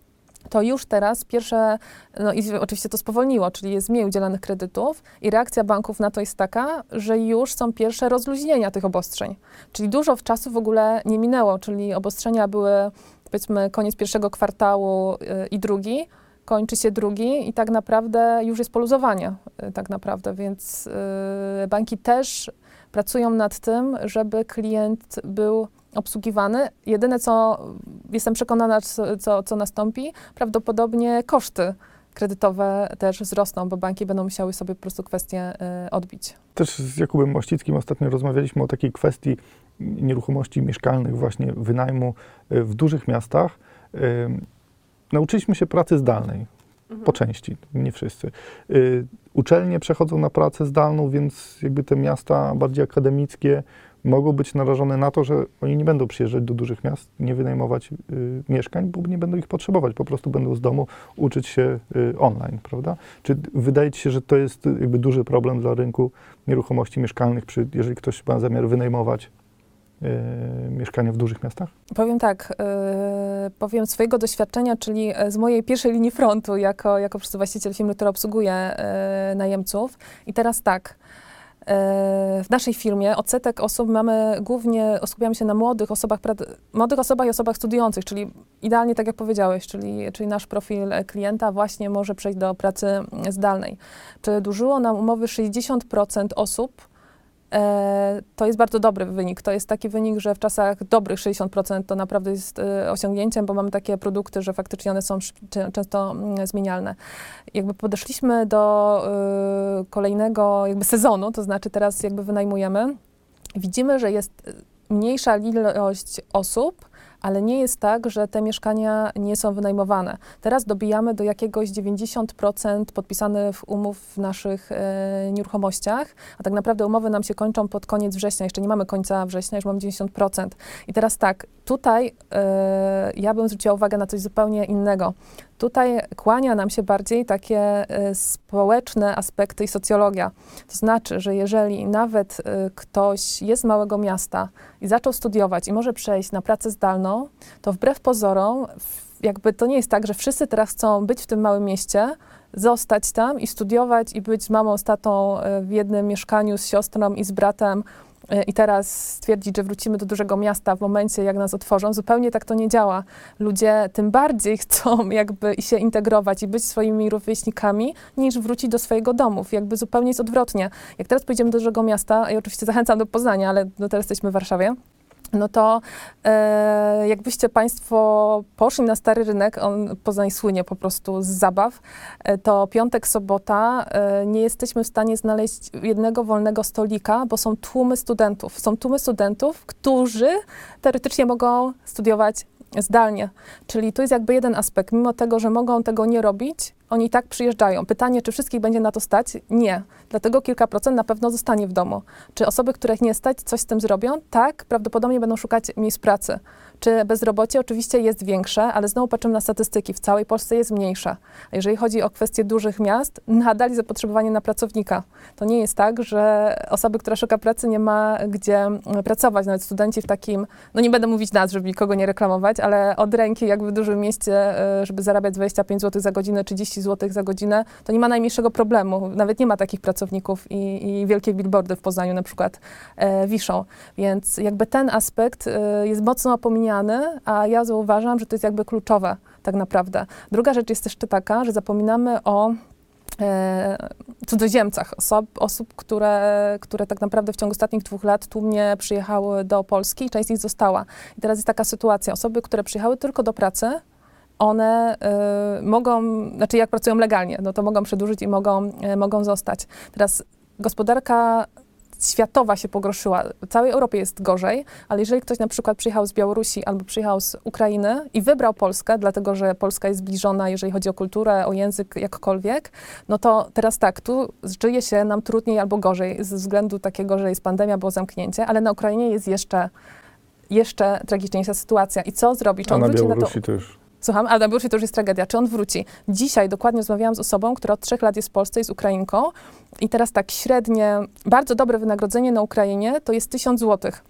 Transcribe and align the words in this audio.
to 0.49 0.63
już 0.63 0.87
teraz 0.87 1.25
pierwsze, 1.25 1.79
no 2.21 2.33
i 2.33 2.53
oczywiście 2.53 2.89
to 2.89 2.99
spowolniło, 2.99 3.51
czyli 3.51 3.73
jest 3.73 3.89
mniej 3.89 4.05
udzielanych 4.05 4.41
kredytów 4.41 5.03
i 5.23 5.31
reakcja 5.31 5.65
banków 5.65 6.01
na 6.01 6.11
to 6.11 6.21
jest 6.21 6.37
taka, 6.37 6.83
że 6.93 7.19
już 7.19 7.55
są 7.55 7.73
pierwsze 7.73 8.09
rozluźnienia 8.09 8.71
tych 8.71 8.85
obostrzeń. 8.85 9.37
Czyli 9.73 9.89
dużo 9.89 10.17
czasu 10.17 10.51
w 10.51 10.57
ogóle 10.57 11.03
nie 11.05 11.19
minęło, 11.19 11.59
czyli 11.59 11.95
obostrzenia 11.95 12.49
były 12.49 12.91
powiedzmy 13.25 13.71
koniec 13.71 13.97
pierwszego 13.97 14.31
kwartału 14.31 15.15
y, 15.15 15.19
i 15.51 15.59
drugi, 15.59 16.09
kończy 16.45 16.77
się 16.77 16.91
drugi 16.91 17.49
i 17.49 17.53
tak 17.53 17.71
naprawdę 17.71 18.41
już 18.45 18.59
jest 18.59 18.73
poluzowanie 18.73 19.33
y, 19.63 19.73
tak 19.73 19.91
naprawdę, 19.91 20.35
więc 20.35 20.87
y, 20.87 21.69
banki 21.69 21.99
też 21.99 22.51
pracują 22.93 23.31
nad 23.31 23.59
tym, 23.59 23.99
żeby 24.05 24.45
klient 24.45 25.21
był 25.25 25.69
obsługiwany. 25.95 26.69
Jedyne, 26.87 27.19
co 27.19 27.59
jestem 28.13 28.35
przekonana, 28.35 28.81
co, 29.19 29.43
co, 29.43 29.57
nastąpi, 29.57 30.13
prawdopodobnie 30.35 31.23
koszty 31.23 31.75
kredytowe 32.15 32.89
też 32.99 33.21
wzrosną, 33.21 33.69
bo 33.69 33.77
banki 33.77 34.07
będą 34.07 34.25
musiały 34.25 34.53
sobie 34.53 34.75
po 34.75 34.81
prostu 34.81 35.03
kwestie 35.03 35.53
y, 35.87 35.91
odbić. 35.91 36.35
Też 36.55 36.79
z 36.79 36.97
Jakubem 36.97 37.31
Mościckim 37.31 37.77
ostatnio 37.77 38.11
rozmawialiśmy 38.11 38.63
o 38.63 38.67
takiej 38.67 38.93
kwestii 38.93 39.37
nieruchomości 39.81 40.63
mieszkalnych, 40.63 41.17
właśnie 41.17 41.53
wynajmu 41.57 42.15
y, 42.53 42.65
w 42.65 42.75
dużych 42.75 43.09
miastach. 43.09 43.59
Ym, 43.95 44.47
Nauczyliśmy 45.13 45.55
się 45.55 45.67
pracy 45.67 45.99
zdalnej, 45.99 46.47
po 47.05 47.13
części, 47.13 47.57
nie 47.75 47.93
wszyscy. 47.93 48.31
Y, 48.71 49.07
Uczelnie 49.35 49.81
przechodzą 49.81 50.19
na 50.19 50.31
pracę 50.31 50.67
zdalną, 50.67 51.11
więc 51.11 51.63
jakby 51.63 51.85
te 51.85 51.97
miasta 51.97 52.55
bardziej 52.55 52.85
akademickie 52.85 53.63
mogą 54.05 54.33
być 54.33 54.55
narażone 54.55 54.97
na 54.97 55.11
to, 55.11 55.25
że 55.25 55.45
oni 55.61 55.77
nie 55.77 55.85
będą 55.85 56.07
przyjeżdżać 56.07 56.45
do 56.45 56.55
dużych 56.55 56.85
miast, 56.85 57.11
nie 57.21 57.35
wynajmować 57.35 57.93
y, 57.93 58.43
mieszkań, 58.49 58.91
bo 58.91 59.09
nie 59.09 59.19
będą 59.19 59.37
ich 59.37 59.47
potrzebować, 59.47 59.95
po 59.95 60.05
prostu 60.05 60.31
będą 60.31 60.55
z 60.55 60.61
domu 60.61 60.87
uczyć 61.17 61.47
się 61.47 61.79
y, 61.97 62.19
online, 62.19 62.59
prawda? 62.63 62.97
Czy 63.23 63.37
wydaje 63.55 63.91
ci 63.91 64.01
się, 64.01 64.11
że 64.11 64.23
to 64.23 64.37
jest 64.37 64.67
y, 64.67 64.71
jakby 64.81 64.99
duży 64.99 65.25
problem 65.25 65.61
dla 65.61 65.75
rynku 65.75 66.11
nieruchomości 66.47 67.01
mieszkalnych, 67.01 67.47
przy, 67.47 67.67
jeżeli 67.75 67.97
ktoś 67.97 68.27
ma 68.27 68.39
zamiar 68.39 68.69
wynajmować 68.69 69.31
y, 70.03 70.71
mieszkania 70.71 71.13
w 71.13 71.17
dużych 71.17 71.43
miastach? 71.43 71.69
Powiem 71.95 72.19
tak, 72.19 72.57
y, 73.47 73.51
powiem 73.51 73.87
swojego 73.87 74.19
doświadczenia, 74.19 74.77
czyli 74.77 75.13
e, 75.15 75.31
z 75.31 75.37
mojej 75.37 75.63
pierwszej 75.63 75.93
linii 75.93 76.11
frontu, 76.11 76.57
jako, 76.57 76.99
jako 76.99 77.19
właściciel 77.35 77.75
firmy, 77.75 77.95
która 77.95 78.11
obsługuje 78.11 78.77
y, 79.33 79.35
najemców. 79.37 79.99
I 80.27 80.33
teraz 80.33 80.63
tak, 80.63 80.97
w 82.45 82.51
naszej 82.51 82.75
firmie 82.75 83.17
odsetek 83.17 83.61
osób 83.61 83.89
mamy 83.89 84.37
głównie, 84.41 84.99
skupiamy 85.07 85.35
się 85.35 85.45
na 85.45 85.55
młodych 85.55 85.91
osobach, 85.91 86.21
młodych 86.73 86.99
osobach 86.99 87.27
i 87.27 87.31
osobach 87.31 87.57
studiujących, 87.57 88.05
czyli 88.05 88.31
idealnie 88.63 88.95
tak 88.95 89.07
jak 89.07 89.17
powiedziałeś, 89.17 89.67
czyli, 89.67 90.13
czyli 90.13 90.27
nasz 90.27 90.47
profil 90.47 90.89
klienta 91.07 91.53
właśnie 91.53 91.91
może 91.91 92.15
przejść 92.15 92.39
do 92.39 92.55
pracy 92.55 92.87
zdalnej. 93.29 93.77
Czy 94.23 94.41
dłużyło 94.41 94.81
nam 94.81 94.97
umowy 94.97 95.27
60% 95.27 96.27
osób, 96.37 96.73
E, 96.83 96.94
To 98.37 98.47
jest 98.47 98.59
bardzo 98.59 98.79
dobry 98.79 99.07
wynik. 99.07 99.43
To 99.43 99.53
jest 99.53 99.69
taki 99.69 99.89
wynik, 99.89 100.19
że 100.19 100.35
w 100.35 100.39
czasach 100.39 100.85
dobrych 100.85 101.19
60% 101.19 101.85
to 101.87 101.95
naprawdę 101.95 102.31
jest 102.31 102.59
e, 102.59 102.91
osiągnięciem, 102.91 103.47
bo 103.47 103.55
mamy 103.55 103.71
takie 103.71 103.99
produkty, 103.99 104.43
że 104.43 104.53
faktycznie 104.53 104.91
one 104.91 105.03
są 105.03 105.19
często 105.73 106.11
mm, 106.11 106.47
zmienialne. 106.47 106.95
Jakby 107.55 107.75
podeszliśmy 107.75 108.47
do 108.47 109.05
e, 109.81 109.85
kolejnego 109.91 110.67
jakby 110.67 110.85
sezonu, 110.85 111.33
to 111.33 111.43
znaczy 111.43 111.71
teraz 111.71 112.03
jakby 112.03 112.25
wynajmujemy, 112.25 112.97
widzimy, 113.57 113.99
że 113.99 114.13
jest 114.13 114.31
e, 114.47 114.53
mniejsza 114.95 115.37
ilość 115.37 116.21
osób, 116.33 116.85
ale 117.25 117.43
nie 117.43 117.61
jest 117.61 117.81
tak, 117.81 118.11
że 118.11 118.29
te 118.29 118.43
mieszkania 118.43 119.11
nie 119.17 119.37
są 119.37 119.55
wynajmowane. 119.55 120.17
Teraz 120.41 120.65
dobijamy 120.65 121.15
do 121.15 121.25
jakiegoś 121.25 121.71
90% 121.71 122.85
podpisanych 122.85 123.69
umów 123.69 123.99
w 123.99 124.19
naszych 124.19 124.73
e, 124.73 125.31
nieruchomościach, 125.33 126.15
a 126.39 126.43
tak 126.43 126.53
naprawdę 126.53 126.87
umowy 126.87 127.11
nam 127.11 127.23
się 127.23 127.35
kończą 127.35 127.69
pod 127.69 127.87
koniec 127.87 128.17
września. 128.17 128.45
Jeszcze 128.45 128.61
nie 128.61 128.69
mamy 128.69 128.87
końca 128.87 129.27
września, 129.27 129.59
już 129.59 129.65
mamy 129.65 129.79
90%. 129.79 130.49
I 130.89 130.93
teraz 130.93 131.19
tak, 131.19 131.47
tutaj 131.65 132.15
e, 132.33 133.13
ja 133.17 133.35
bym 133.35 133.49
zwróciła 133.49 133.75
uwagę 133.75 133.99
na 133.99 134.07
coś 134.07 134.21
zupełnie 134.21 134.65
innego. 134.65 135.15
Tutaj 135.59 136.01
kłania 136.17 136.55
nam 136.55 136.71
się 136.71 136.83
bardziej 136.83 137.25
takie 137.25 137.59
e, 137.61 138.15
społeczne 138.15 139.17
aspekty 139.17 139.65
i 139.65 139.69
socjologia. 139.69 140.31
To 140.69 140.77
znaczy, 140.77 141.21
że 141.21 141.35
jeżeli 141.35 141.87
nawet 141.87 142.37
e, 142.45 142.71
ktoś 142.75 143.43
jest 143.43 143.63
z 143.63 143.65
małego 143.65 143.99
miasta 143.99 144.49
i 144.81 144.89
zaczął 144.89 145.13
studiować 145.13 145.69
i 145.69 145.73
może 145.73 145.93
przejść 145.93 146.33
na 146.33 146.43
pracę 146.43 146.71
zdalną, 146.71 147.29
to 147.63 147.73
wbrew 147.73 148.01
pozorom, 148.01 148.67
jakby 149.23 149.53
to 149.53 149.67
nie 149.67 149.77
jest 149.77 149.91
tak, 149.91 150.07
że 150.07 150.15
wszyscy 150.15 150.47
teraz 150.47 150.71
chcą 150.71 151.07
być 151.07 151.23
w 151.23 151.27
tym 151.27 151.41
małym 151.41 151.65
mieście, 151.65 152.17
zostać 152.55 153.13
tam 153.13 153.41
i 153.41 153.47
studiować 153.47 154.13
i 154.13 154.23
być 154.23 154.43
z 154.43 154.51
mamą, 154.51 154.79
z 154.79 154.85
tatą 154.85 155.41
e, 155.41 155.63
w 155.63 155.71
jednym 155.71 156.07
mieszkaniu, 156.07 156.59
z 156.59 156.67
siostrą 156.67 157.15
i 157.15 157.25
z 157.25 157.33
bratem. 157.33 157.85
E, 158.29 158.43
I 158.43 158.53
teraz 158.53 159.13
stwierdzić, 159.13 159.57
że 159.57 159.63
wrócimy 159.63 159.99
do 159.99 160.07
dużego 160.07 160.37
miasta 160.37 160.77
w 160.77 160.81
momencie, 160.81 161.25
jak 161.25 161.37
nas 161.37 161.55
otworzą, 161.55 161.93
zupełnie 161.93 162.31
tak 162.31 162.45
to 162.45 162.55
nie 162.55 162.69
działa. 162.69 163.05
Ludzie 163.39 163.91
tym 163.93 164.11
bardziej 164.11 164.59
chcą 164.65 165.11
jakby 165.11 165.55
się 165.59 165.77
integrować 165.77 166.43
i 166.43 166.49
być 166.49 166.65
swoimi 166.65 167.11
rówieśnikami, 167.11 167.95
niż 168.17 168.39
wrócić 168.39 168.71
do 168.71 168.79
swojego 168.79 169.15
domów. 169.15 169.53
Jakby 169.53 169.77
zupełnie 169.77 170.11
jest 170.11 170.21
odwrotnie. 170.21 170.71
Jak 170.99 171.09
teraz 171.09 171.25
pojedziemy 171.25 171.51
do 171.51 171.59
dużego 171.59 171.83
miasta, 171.83 172.31
i 172.31 172.37
oczywiście 172.37 172.67
zachęcam 172.67 172.99
do 172.99 173.07
Poznania, 173.07 173.49
ale 173.49 173.71
no 173.79 173.89
teraz 173.89 174.05
jesteśmy 174.05 174.31
w 174.31 174.33
Warszawie, 174.33 174.75
no 175.35 175.49
to 175.49 175.81
e, 176.25 177.09
jakbyście 177.09 177.49
Państwo 177.49 178.45
poszli 178.57 178.85
na 178.85 178.97
stary 178.97 179.25
rynek, 179.25 179.59
on 179.59 179.97
Poznań 180.05 180.31
słynie 180.31 180.65
po 180.65 180.77
prostu 180.77 181.23
z 181.23 181.27
zabaw, 181.27 181.81
e, 182.25 182.39
to 182.39 182.67
piątek, 182.67 183.07
sobota 183.07 183.85
e, 183.85 184.27
nie 184.27 184.41
jesteśmy 184.41 184.85
w 184.85 184.87
stanie 184.87 185.17
znaleźć 185.17 185.71
jednego 185.83 186.25
wolnego 186.25 186.65
stolika, 186.65 187.27
bo 187.27 187.37
są 187.37 187.57
tłumy 187.57 187.97
studentów. 187.97 188.59
Są 188.59 188.77
tłumy 188.77 188.99
studentów, 188.99 189.67
którzy 189.67 190.29
teoretycznie 190.81 191.27
mogą 191.27 191.73
studiować 191.85 192.47
zdalnie. 192.83 193.31
Czyli 193.67 193.93
tu 193.93 194.03
jest 194.03 194.13
jakby 194.13 194.35
jeden 194.35 194.55
aspekt. 194.55 194.93
Mimo 194.93 195.13
tego, 195.13 195.39
że 195.39 195.51
mogą 195.51 195.83
tego 195.83 196.07
nie 196.07 196.23
robić, 196.23 196.75
oni 196.91 197.07
i 197.07 197.11
tak 197.11 197.27
przyjeżdżają. 197.27 197.87
Pytanie, 197.87 198.23
czy 198.23 198.33
wszystkich 198.33 198.61
będzie 198.61 198.81
na 198.81 198.93
to 198.93 199.01
stać? 199.01 199.27
Nie. 199.51 199.83
Dlatego 200.09 200.43
kilka 200.43 200.67
procent 200.67 200.97
na 200.97 201.05
pewno 201.05 201.31
zostanie 201.31 201.69
w 201.69 201.73
domu. 201.73 202.03
Czy 202.35 202.47
osoby, 202.47 202.73
których 202.73 203.03
nie 203.03 203.15
stać, 203.15 203.39
coś 203.41 203.61
z 203.61 203.67
tym 203.67 203.81
zrobią? 203.81 204.13
Tak, 204.31 204.65
prawdopodobnie 204.65 205.21
będą 205.21 205.37
szukać 205.37 205.65
miejsc 205.77 205.99
pracy. 205.99 206.39
Czy 206.85 207.05
bezrobocie 207.05 207.61
oczywiście 207.61 207.99
jest 207.99 208.25
większe, 208.25 208.63
ale 208.63 208.89
znowu 208.89 209.09
patrzymy 209.09 209.35
na 209.35 209.41
statystyki. 209.41 209.95
W 209.95 210.01
całej 210.01 210.27
Polsce 210.27 210.57
jest 210.57 210.71
mniejsze. 210.71 211.17
A 211.53 211.57
jeżeli 211.57 211.77
chodzi 211.77 212.03
o 212.03 212.11
kwestie 212.11 212.45
dużych 212.45 212.81
miast, 212.81 213.21
nadal 213.45 213.75
zapotrzebowanie 213.75 214.31
na 214.31 214.41
pracownika. 214.41 215.03
To 215.37 215.45
nie 215.45 215.61
jest 215.61 215.75
tak, 215.75 216.03
że 216.03 216.55
osoby, 216.71 216.99
która 216.99 217.17
szuka 217.17 217.39
pracy, 217.39 217.69
nie 217.69 217.79
ma 217.79 218.19
gdzie 218.29 218.67
pracować. 219.05 219.47
Nawet 219.47 219.63
studenci 219.63 220.03
w 220.03 220.07
takim, 220.07 220.47
no 220.75 220.81
nie 220.81 220.91
będę 220.91 221.07
mówić 221.07 221.33
nazw, 221.33 221.53
żeby 221.53 221.69
nikogo 221.69 221.95
nie 221.95 222.07
reklamować, 222.07 222.61
ale 222.61 222.97
od 222.97 223.15
ręki 223.15 223.47
jakby 223.47 223.69
w 223.69 223.73
dużym 223.73 224.01
mieście, 224.01 224.55
y, 224.83 224.87
żeby 224.87 225.03
zarabiać 225.03 225.35
25 225.35 225.81
zł 225.81 226.03
za 226.03 226.13
godzinę, 226.13 226.45
30 226.45 226.83
zł 226.83 227.09
za 227.13 227.23
godzinę, 227.23 227.65
to 227.85 227.93
nie 227.93 227.99
ma 227.99 228.09
najmniejszego 228.09 228.51
problemu. 228.51 229.09
Nawet 229.09 229.39
nie 229.39 229.47
ma 229.47 229.57
takich 229.57 229.81
pracowników 229.81 230.51
i, 230.51 230.91
i 230.91 231.07
wielkie 231.07 231.35
billboardy 231.35 231.77
w 231.77 231.81
Poznaniu 231.81 232.15
na 232.15 232.23
przykład 232.23 232.61
e, 232.97 233.27
wiszą. 233.27 233.65
Więc 233.99 234.37
jakby 234.37 234.67
ten 234.67 234.91
aspekt 234.91 235.47
y, 235.47 235.51
jest 235.89 236.03
mocno 236.03 236.35
opominiany, 236.35 236.74
a 237.25 237.47
ja 237.47 237.65
zauważam, 237.65 238.19
że 238.19 238.27
to 238.27 238.35
jest 238.35 238.45
jakby 238.45 238.65
kluczowe 238.65 239.17
tak 239.43 239.55
naprawdę. 239.55 240.07
Druga 240.33 240.55
rzecz 240.55 240.71
jest 240.71 240.85
jeszcze 240.85 241.07
taka, 241.07 241.45
że 241.45 241.53
zapominamy 241.53 242.23
o 242.23 242.53
e, 243.21 243.77
cudzoziemcach, 244.27 244.95
osob, 244.99 245.27
osób, 245.39 245.75
które, 245.75 246.59
które 246.61 246.87
tak 246.87 247.01
naprawdę 247.01 247.33
w 247.33 247.37
ciągu 247.37 247.51
ostatnich 247.53 247.83
dwóch 247.83 248.05
lat 248.05 248.27
tłumnie 248.27 248.77
przyjechały 248.79 249.45
do 249.45 249.65
Polski 249.65 250.11
część 250.11 250.27
z 250.27 250.31
nich 250.31 250.39
została. 250.39 250.85
I 251.19 251.21
teraz 251.21 251.39
jest 251.39 251.47
taka 251.47 251.65
sytuacja, 251.65 252.13
osoby, 252.13 252.43
które 252.43 252.65
przyjechały 252.65 252.97
tylko 252.97 253.23
do 253.23 253.33
pracy, 253.33 253.81
one 254.39 254.97
y, 255.59 255.63
mogą, 255.63 256.03
znaczy 256.37 256.57
jak 256.57 256.71
pracują 256.71 256.97
legalnie, 256.97 257.39
no 257.43 257.53
to 257.53 257.63
mogą 257.63 257.83
przedłużyć 257.83 258.23
i 258.23 258.29
mogą, 258.29 258.73
y, 258.93 258.97
mogą 258.97 259.25
zostać. 259.25 259.67
Teraz 259.93 260.23
gospodarka 260.59 261.47
światowa 262.11 262.57
się 262.57 262.69
pogorszyła. 262.69 263.25
W 263.43 263.49
całej 263.49 263.71
Europie 263.71 263.99
jest 263.99 264.23
gorzej, 264.23 264.65
ale 264.89 265.01
jeżeli 265.01 265.21
ktoś 265.21 265.39
na 265.39 265.49
przykład 265.49 265.79
przyjechał 265.79 266.07
z 266.07 266.13
Białorusi 266.13 266.65
albo 266.65 266.85
przyjechał 266.85 267.21
z 267.21 267.37
Ukrainy 267.45 268.09
i 268.15 268.23
wybrał 268.23 268.55
Polskę, 268.55 268.99
dlatego 268.99 269.35
że 269.35 269.55
Polska 269.55 269.89
jest 269.89 270.01
zbliżona, 270.01 270.49
jeżeli 270.49 270.73
chodzi 270.73 270.89
o 270.89 270.95
kulturę, 270.95 271.47
o 271.47 271.53
język, 271.53 271.97
jakkolwiek, 271.97 272.73
no 273.09 273.19
to 273.19 273.49
teraz 273.55 273.79
tak, 273.79 274.01
tu 274.01 274.33
żyje 274.63 274.83
się 274.83 275.05
nam 275.05 275.23
trudniej 275.23 275.59
albo 275.59 275.79
gorzej 275.79 276.25
ze 276.25 276.37
względu 276.37 276.79
takiego, 276.79 277.19
że 277.19 277.29
jest 277.29 277.41
pandemia, 277.41 277.79
było 277.79 277.91
zamknięcie, 277.91 278.47
ale 278.47 278.61
na 278.61 278.73
Ukrainie 278.73 279.11
jest 279.11 279.29
jeszcze 279.29 279.69
jeszcze 280.51 281.01
tragiczniejsza 281.07 281.55
sytuacja. 281.55 282.03
I 282.03 282.13
co 282.13 282.35
zrobi? 282.35 282.65
Czy 282.65 282.75
A 282.75 282.75
on 282.75 282.81
na 282.81 282.87
wróci 282.87 283.03
na 283.03 283.15
to 283.15 283.21
Białorusi 283.21 283.41
już 283.53 283.84
Słucham, 284.05 284.27
ale 284.27 284.41
Białorusi 284.41 284.69
to 284.69 284.77
już 284.77 284.83
jest 284.83 284.95
tragedia. 284.95 285.27
Czy 285.27 285.39
on 285.39 285.47
wróci? 285.47 285.87
Dzisiaj 286.09 286.49
dokładnie 286.49 286.79
rozmawiałam 286.79 287.15
z 287.15 287.19
osobą, 287.19 287.55
która 287.55 287.75
od 287.75 287.81
trzech 287.81 288.03
lat 288.03 288.17
jest 288.17 288.29
w 288.29 288.31
Polsce, 288.31 288.61
jest 288.61 288.71
Ukrainką 288.71 289.23
i 289.81 289.89
teraz 289.89 290.13
tak 290.13 290.31
średnie, 290.31 290.99
bardzo 291.27 291.55
dobre 291.55 291.79
wynagrodzenie 291.79 292.33
na 292.33 292.43
Ukrainie 292.43 293.01
to 293.01 293.13
jest 293.13 293.31
1000 293.31 293.61
złotych. 293.61 294.05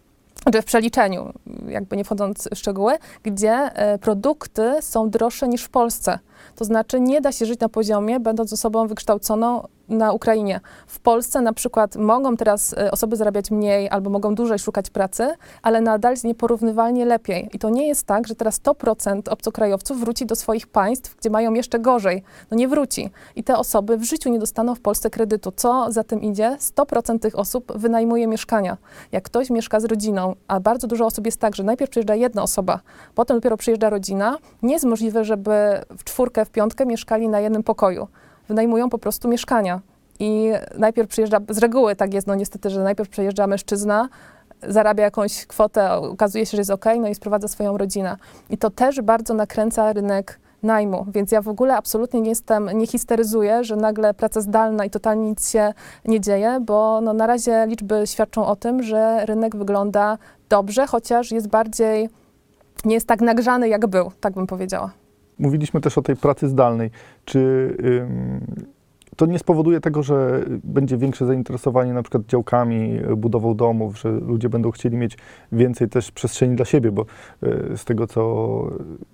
Czy 0.52 0.62
w 0.62 0.64
przeliczeniu, 0.64 1.32
jakby 1.68 1.96
nie 1.96 2.04
wchodząc 2.04 2.48
w 2.54 2.58
szczegóły, 2.58 2.92
gdzie 3.22 3.52
e, 3.52 3.98
produkty 3.98 4.72
są 4.80 5.10
droższe 5.10 5.48
niż 5.48 5.62
w 5.62 5.68
Polsce. 5.68 6.18
To 6.56 6.64
znaczy 6.64 7.00
nie 7.00 7.20
da 7.20 7.32
się 7.32 7.46
żyć 7.46 7.60
na 7.60 7.68
poziomie, 7.68 8.20
będąc 8.20 8.52
osobą 8.52 8.86
wykształconą 8.86 9.68
na 9.88 10.12
Ukrainie. 10.12 10.60
W 10.86 11.00
Polsce 11.00 11.40
na 11.40 11.52
przykład 11.52 11.96
mogą 11.96 12.36
teraz 12.36 12.72
e, 12.72 12.90
osoby 12.90 13.16
zarabiać 13.16 13.50
mniej 13.50 13.90
albo 13.90 14.10
mogą 14.10 14.34
dłużej 14.34 14.58
szukać 14.58 14.90
pracy, 14.90 15.34
ale 15.62 15.80
nadal 15.80 16.14
nieporównywalnie 16.24 17.04
lepiej. 17.04 17.48
I 17.52 17.58
to 17.58 17.70
nie 17.70 17.88
jest 17.88 18.06
tak, 18.06 18.26
że 18.26 18.34
teraz 18.34 18.60
100% 18.60 19.22
obcokrajowców 19.30 20.00
wróci 20.00 20.26
do 20.26 20.36
swoich 20.36 20.66
państw, 20.66 21.16
gdzie 21.16 21.30
mają 21.30 21.54
jeszcze 21.54 21.78
gorzej. 21.78 22.22
No 22.50 22.56
nie 22.56 22.68
wróci. 22.68 23.10
I 23.36 23.44
te 23.44 23.58
osoby 23.58 23.96
w 23.96 24.04
życiu 24.04 24.30
nie 24.30 24.38
dostaną 24.38 24.74
w 24.74 24.80
Polsce 24.80 25.10
kredytu. 25.10 25.52
Co 25.56 25.92
za 25.92 26.04
tym 26.04 26.22
idzie? 26.22 26.56
100% 26.60 27.18
tych 27.18 27.38
osób 27.38 27.72
wynajmuje 27.76 28.26
mieszkania. 28.26 28.76
Jak 29.12 29.24
ktoś 29.24 29.50
mieszka 29.50 29.80
z 29.80 29.84
rodziną, 29.84 30.34
a 30.48 30.60
bardzo 30.60 30.86
dużo 30.86 31.06
osób 31.06 31.26
jest 31.26 31.40
tak, 31.40 31.54
że 31.54 31.62
najpierw 31.62 31.90
przyjeżdża 31.90 32.14
jedna 32.14 32.42
osoba, 32.42 32.80
potem 33.14 33.36
dopiero 33.36 33.56
przyjeżdża 33.56 33.90
rodzina, 33.90 34.38
nie 34.62 34.72
jest 34.72 34.84
możliwe, 34.84 35.24
żeby 35.24 35.52
w 35.98 36.04
czwórkę, 36.04 36.44
w 36.44 36.50
piątkę 36.50 36.86
mieszkali 36.86 37.28
na 37.28 37.40
jednym 37.40 37.62
pokoju 37.62 38.08
wynajmują 38.48 38.90
po 38.90 38.98
prostu 38.98 39.28
mieszkania. 39.28 39.80
I 40.20 40.52
najpierw 40.78 41.08
przyjeżdża, 41.08 41.40
z 41.48 41.58
reguły 41.58 41.96
tak 41.96 42.14
jest, 42.14 42.26
no 42.26 42.34
niestety, 42.34 42.70
że 42.70 42.82
najpierw 42.82 43.08
przyjeżdża 43.08 43.46
mężczyzna, 43.46 44.08
zarabia 44.68 45.04
jakąś 45.04 45.46
kwotę, 45.46 45.92
okazuje 45.92 46.46
się, 46.46 46.50
że 46.50 46.60
jest 46.60 46.70
ok, 46.70 46.84
no 47.00 47.08
i 47.08 47.14
sprowadza 47.14 47.48
swoją 47.48 47.78
rodzinę. 47.78 48.16
I 48.50 48.58
to 48.58 48.70
też 48.70 49.00
bardzo 49.00 49.34
nakręca 49.34 49.92
rynek 49.92 50.40
najmu, 50.62 51.06
więc 51.08 51.32
ja 51.32 51.42
w 51.42 51.48
ogóle 51.48 51.76
absolutnie 51.76 52.20
nie 52.20 52.28
jestem, 52.28 52.70
nie 52.74 52.86
histeryzuję, 52.86 53.64
że 53.64 53.76
nagle 53.76 54.14
praca 54.14 54.40
zdalna 54.40 54.84
i 54.84 54.90
totalnie 54.90 55.30
nic 55.30 55.50
się 55.50 55.72
nie 56.04 56.20
dzieje, 56.20 56.58
bo 56.60 57.00
no 57.00 57.12
na 57.12 57.26
razie 57.26 57.66
liczby 57.66 58.02
świadczą 58.06 58.46
o 58.46 58.56
tym, 58.56 58.82
że 58.82 59.26
rynek 59.26 59.56
wygląda 59.56 60.18
dobrze, 60.48 60.86
chociaż 60.86 61.30
jest 61.30 61.48
bardziej, 61.48 62.08
nie 62.84 62.94
jest 62.94 63.06
tak 63.06 63.20
nagrzany, 63.20 63.68
jak 63.68 63.86
był, 63.86 64.10
tak 64.20 64.34
bym 64.34 64.46
powiedziała. 64.46 65.03
Mówiliśmy 65.38 65.80
też 65.80 65.98
o 65.98 66.02
tej 66.02 66.16
pracy 66.16 66.48
zdalnej. 66.48 66.90
Czy 67.24 67.76
to 69.16 69.26
nie 69.26 69.38
spowoduje 69.38 69.80
tego, 69.80 70.02
że 70.02 70.44
będzie 70.64 70.96
większe 70.96 71.26
zainteresowanie 71.26 71.92
na 71.92 72.02
przykład 72.02 72.26
działkami, 72.26 73.00
budową 73.16 73.54
domów, 73.54 73.98
że 73.98 74.10
ludzie 74.10 74.48
będą 74.48 74.70
chcieli 74.70 74.96
mieć 74.96 75.18
więcej 75.52 75.88
też 75.88 76.10
przestrzeni 76.10 76.56
dla 76.56 76.64
siebie, 76.64 76.92
bo 76.92 77.02
y, 77.42 77.76
z 77.76 77.84
tego 77.84 78.06
co 78.06 78.24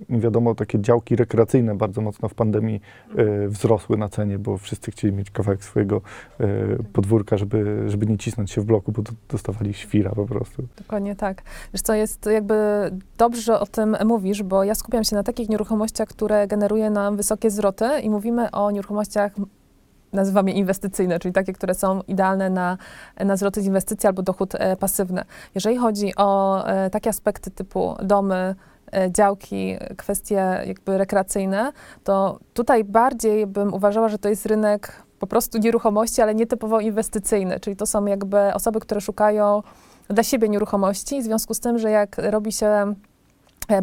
wiadomo, 0.08 0.54
takie 0.54 0.80
działki 0.80 1.16
rekreacyjne 1.16 1.74
bardzo 1.74 2.00
mocno 2.00 2.28
w 2.28 2.34
pandemii 2.34 2.80
y, 3.18 3.48
wzrosły 3.48 3.96
na 3.96 4.08
cenie, 4.08 4.38
bo 4.38 4.58
wszyscy 4.58 4.90
chcieli 4.90 5.12
mieć 5.14 5.30
kawałek 5.30 5.64
swojego 5.64 6.00
y, 6.40 6.44
podwórka, 6.92 7.36
żeby, 7.36 7.84
żeby 7.86 8.06
nie 8.06 8.18
cisnąć 8.18 8.50
się 8.50 8.60
w 8.60 8.64
bloku, 8.64 8.92
bo 8.92 9.02
do- 9.02 9.12
dostawali 9.28 9.74
świra 9.74 10.10
po 10.10 10.26
prostu. 10.26 10.62
Dokładnie 10.78 11.16
tak. 11.16 11.42
Wiesz 11.72 11.82
co, 11.82 11.94
jest 11.94 12.26
jakby 12.26 12.54
dobrze, 13.18 13.42
że 13.42 13.60
o 13.60 13.66
tym 13.66 13.96
mówisz, 14.04 14.42
bo 14.42 14.64
ja 14.64 14.74
skupiam 14.74 15.04
się 15.04 15.16
na 15.16 15.22
takich 15.22 15.48
nieruchomościach, 15.48 16.08
które 16.08 16.46
generują 16.46 16.90
nam 16.90 17.16
wysokie 17.16 17.50
zwroty 17.50 17.84
i 18.02 18.10
mówimy 18.10 18.50
o 18.50 18.70
nieruchomościach 18.70 19.32
nazywam 20.12 20.48
je 20.48 20.54
inwestycyjne, 20.54 21.18
czyli 21.18 21.34
takie, 21.34 21.52
które 21.52 21.74
są 21.74 22.02
idealne 22.02 22.50
na, 22.50 22.78
na 23.20 23.36
zwroty 23.36 23.62
z 23.62 23.66
inwestycji 23.66 24.06
albo 24.06 24.22
dochód 24.22 24.54
e, 24.54 24.76
pasywny. 24.76 25.24
Jeżeli 25.54 25.76
chodzi 25.76 26.12
o 26.16 26.62
e, 26.66 26.90
takie 26.90 27.10
aspekty 27.10 27.50
typu 27.50 27.96
domy, 28.02 28.54
e, 28.92 29.12
działki, 29.12 29.76
kwestie 29.96 30.62
jakby 30.66 30.98
rekreacyjne, 30.98 31.72
to 32.04 32.38
tutaj 32.54 32.84
bardziej 32.84 33.46
bym 33.46 33.74
uważała, 33.74 34.08
że 34.08 34.18
to 34.18 34.28
jest 34.28 34.46
rynek 34.46 35.02
po 35.18 35.26
prostu 35.26 35.58
nieruchomości, 35.58 36.22
ale 36.22 36.34
nie 36.34 36.46
typowo 36.46 36.80
inwestycyjny, 36.80 37.60
czyli 37.60 37.76
to 37.76 37.86
są 37.86 38.06
jakby 38.06 38.54
osoby, 38.54 38.80
które 38.80 39.00
szukają 39.00 39.62
dla 40.08 40.22
siebie 40.22 40.48
nieruchomości, 40.48 41.20
w 41.20 41.24
związku 41.24 41.54
z 41.54 41.60
tym, 41.60 41.78
że 41.78 41.90
jak 41.90 42.16
robi 42.18 42.52
się 42.52 42.94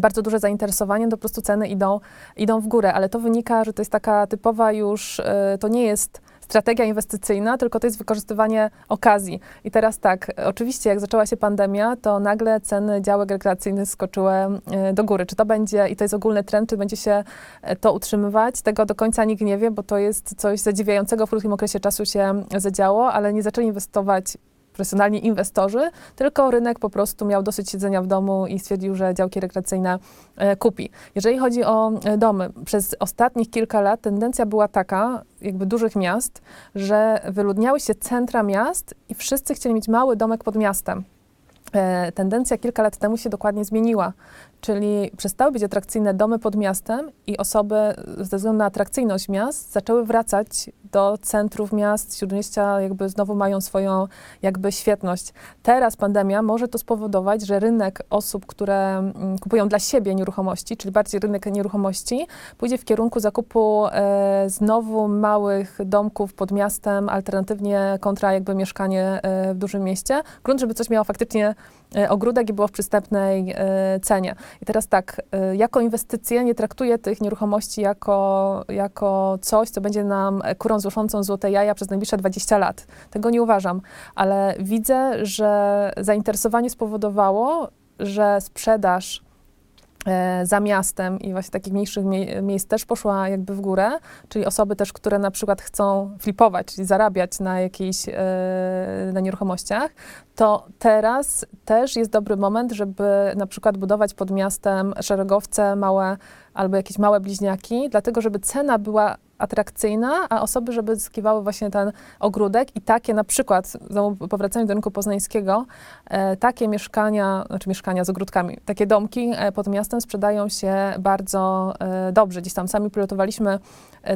bardzo 0.00 0.22
duże 0.22 0.38
zainteresowanie, 0.38 1.08
to 1.08 1.16
po 1.16 1.20
prostu 1.20 1.42
ceny 1.42 1.68
idą, 1.68 2.00
idą 2.36 2.60
w 2.60 2.66
górę, 2.66 2.92
ale 2.92 3.08
to 3.08 3.18
wynika, 3.18 3.64
że 3.64 3.72
to 3.72 3.82
jest 3.82 3.92
taka 3.92 4.26
typowa 4.26 4.72
już, 4.72 5.20
e, 5.20 5.58
to 5.60 5.68
nie 5.68 5.82
jest 5.82 6.20
strategia 6.48 6.84
inwestycyjna, 6.84 7.58
tylko 7.58 7.80
to 7.80 7.86
jest 7.86 7.98
wykorzystywanie 7.98 8.70
okazji. 8.88 9.40
I 9.64 9.70
teraz 9.70 9.98
tak, 9.98 10.32
oczywiście 10.44 10.90
jak 10.90 11.00
zaczęła 11.00 11.26
się 11.26 11.36
pandemia, 11.36 11.96
to 11.96 12.20
nagle 12.20 12.60
ceny 12.60 13.02
działek 13.02 13.30
rekreacyjnych 13.30 13.88
skoczyły 13.88 14.32
e, 14.32 14.58
do 14.92 15.04
góry. 15.04 15.26
Czy 15.26 15.36
to 15.36 15.44
będzie, 15.44 15.88
i 15.88 15.96
to 15.96 16.04
jest 16.04 16.14
ogólny 16.14 16.44
trend, 16.44 16.70
czy 16.70 16.76
będzie 16.76 16.96
się 16.96 17.24
e, 17.62 17.76
to 17.76 17.92
utrzymywać, 17.92 18.62
tego 18.62 18.86
do 18.86 18.94
końca 18.94 19.24
nikt 19.24 19.42
nie 19.42 19.58
wie, 19.58 19.70
bo 19.70 19.82
to 19.82 19.98
jest 19.98 20.34
coś 20.40 20.60
zadziwiającego 20.60 21.26
w 21.26 21.30
krótkim 21.30 21.52
okresie 21.52 21.80
czasu 21.80 22.04
się 22.04 22.44
zadziało, 22.56 23.12
ale 23.12 23.32
nie 23.32 23.42
zaczęli 23.42 23.66
inwestować 23.66 24.38
profesjonalni 24.78 25.26
inwestorzy, 25.26 25.90
tylko 26.16 26.50
rynek 26.50 26.78
po 26.78 26.90
prostu 26.90 27.26
miał 27.26 27.42
dosyć 27.42 27.70
siedzenia 27.70 28.02
w 28.02 28.06
domu 28.06 28.46
i 28.46 28.58
stwierdził, 28.58 28.94
że 28.94 29.14
działki 29.14 29.40
rekreacyjne 29.40 29.98
e, 30.36 30.56
kupi. 30.56 30.90
Jeżeli 31.14 31.38
chodzi 31.38 31.64
o 31.64 31.92
e, 32.04 32.18
domy, 32.18 32.50
przez 32.64 32.96
ostatnich 33.00 33.50
kilka 33.50 33.80
lat 33.80 34.00
tendencja 34.00 34.46
była 34.46 34.68
taka, 34.68 35.22
jakby 35.40 35.66
dużych 35.66 35.96
miast, 35.96 36.42
że 36.74 37.20
wyludniały 37.28 37.80
się 37.80 37.94
centra 37.94 38.42
miast 38.42 38.94
i 39.08 39.14
wszyscy 39.14 39.54
chcieli 39.54 39.74
mieć 39.74 39.88
mały 39.88 40.16
domek 40.16 40.44
pod 40.44 40.56
miastem. 40.56 41.04
E, 41.72 42.12
Tendencja 42.12 42.58
kilka 42.58 42.82
lat 42.82 42.96
temu 42.96 43.16
się 43.16 43.30
dokładnie 43.30 43.64
zmieniła, 43.64 44.12
czyli 44.60 45.10
przestały 45.16 45.52
być 45.52 45.62
atrakcyjne 45.62 46.14
domy 46.14 46.38
pod 46.38 46.56
miastem 46.56 47.10
i 47.26 47.36
osoby 47.36 47.74
ze 48.18 48.36
względu 48.36 48.58
na 48.58 48.64
atrakcyjność 48.64 49.28
miast 49.28 49.72
zaczęły 49.72 50.04
wracać 50.04 50.70
do 50.92 51.18
centrów 51.22 51.72
miast, 51.72 52.18
śródmieścia 52.18 52.80
jakby 52.80 53.08
znowu 53.08 53.34
mają 53.34 53.60
swoją 53.60 54.06
jakby 54.42 54.72
świetność. 54.72 55.32
Teraz 55.62 55.96
pandemia 55.96 56.42
może 56.42 56.68
to 56.68 56.78
spowodować, 56.78 57.46
że 57.46 57.60
rynek 57.60 58.02
osób, 58.10 58.46
które 58.46 58.98
mm, 58.98 59.38
kupują 59.38 59.68
dla 59.68 59.78
siebie 59.78 60.14
nieruchomości, 60.14 60.76
czyli 60.76 60.92
bardziej 60.92 61.20
rynek 61.20 61.46
nieruchomości, 61.46 62.26
pójdzie 62.58 62.78
w 62.78 62.84
kierunku 62.84 63.20
zakupu 63.20 63.86
e, 63.86 64.44
znowu 64.46 65.08
małych 65.08 65.78
domków 65.84 66.34
pod 66.34 66.50
miastem, 66.50 67.08
alternatywnie 67.08 67.98
kontra 68.00 68.32
jakby 68.32 68.54
mieszkanie 68.54 69.20
e, 69.22 69.54
w 69.54 69.58
dużym 69.58 69.84
mieście. 69.84 70.22
Grunt, 70.44 70.60
żeby 70.60 70.74
coś 70.74 70.90
miało 70.90 71.04
faktycznie 71.04 71.54
ogródek 72.08 72.50
i 72.50 72.52
było 72.52 72.68
w 72.68 72.72
przystępnej 72.72 73.54
e, 73.56 74.00
cenie. 74.00 74.34
I 74.62 74.66
teraz 74.66 74.88
tak, 74.88 75.22
e, 75.32 75.56
jako 75.56 75.80
inwestycje 75.80 76.44
nie 76.44 76.54
traktuję 76.54 76.98
tych 76.98 77.20
nieruchomości 77.20 77.80
jako, 77.80 78.64
jako 78.68 79.38
coś, 79.40 79.70
co 79.70 79.80
będzie 79.80 80.04
nam 80.04 80.42
kurą 80.58 80.80
złoszącą 80.80 81.22
złote 81.22 81.50
jaja 81.50 81.74
przez 81.74 81.90
najbliższe 81.90 82.16
20 82.16 82.58
lat. 82.58 82.86
Tego 83.10 83.30
nie 83.30 83.42
uważam, 83.42 83.80
ale 84.14 84.54
widzę, 84.58 85.26
że 85.26 85.92
zainteresowanie 85.96 86.70
spowodowało, 86.70 87.68
że 87.98 88.40
sprzedaż 88.40 89.22
e, 89.22 89.27
za 90.44 90.60
miastem 90.60 91.20
i 91.20 91.32
właśnie 91.32 91.50
takich 91.50 91.72
mniejszych 91.72 92.04
mie- 92.04 92.42
miejsc 92.42 92.66
też 92.66 92.84
poszła 92.84 93.28
jakby 93.28 93.54
w 93.54 93.60
górę, 93.60 93.90
czyli 94.28 94.46
osoby 94.46 94.76
też, 94.76 94.92
które 94.92 95.18
na 95.18 95.30
przykład 95.30 95.62
chcą 95.62 96.10
flipować, 96.20 96.66
czyli 96.66 96.86
zarabiać 96.86 97.40
na 97.40 97.60
jakiejś, 97.60 98.08
e, 98.08 98.14
na 99.12 99.20
nieruchomościach, 99.20 99.90
to 100.36 100.66
teraz 100.78 101.46
też 101.64 101.96
jest 101.96 102.10
dobry 102.10 102.36
moment, 102.36 102.72
żeby 102.72 103.04
na 103.36 103.46
przykład 103.46 103.78
budować 103.78 104.14
pod 104.14 104.30
miastem 104.30 104.94
szeregowce 105.00 105.76
małe 105.76 106.16
albo 106.54 106.76
jakieś 106.76 106.98
małe 106.98 107.20
bliźniaki, 107.20 107.88
dlatego 107.90 108.20
żeby 108.20 108.38
cena 108.38 108.78
była 108.78 109.16
atrakcyjna, 109.38 110.26
a 110.30 110.42
osoby, 110.42 110.72
żeby 110.72 110.96
zyskiwały 110.96 111.42
właśnie 111.42 111.70
ten 111.70 111.92
ogródek 112.20 112.76
i 112.76 112.80
takie 112.80 113.14
na 113.14 113.24
przykład, 113.24 113.72
znowu 113.90 114.28
powracając 114.28 114.68
do 114.68 114.74
rynku 114.74 114.90
poznańskiego, 114.90 115.66
e, 116.06 116.36
takie 116.36 116.68
mieszkania, 116.68 117.44
znaczy 117.48 117.68
mieszkania 117.68 118.04
z 118.04 118.10
ogródkami, 118.10 118.58
takie 118.64 118.86
domki 118.86 119.32
e, 119.36 119.52
pod 119.52 119.66
miastem 119.66 120.00
sprzedają 120.00 120.48
się 120.48 120.74
bardzo 120.98 121.74
e, 121.80 122.12
dobrze. 122.12 122.40
Gdzieś 122.40 122.54
tam 122.54 122.68
sami 122.68 122.90
pilotowaliśmy 122.90 123.58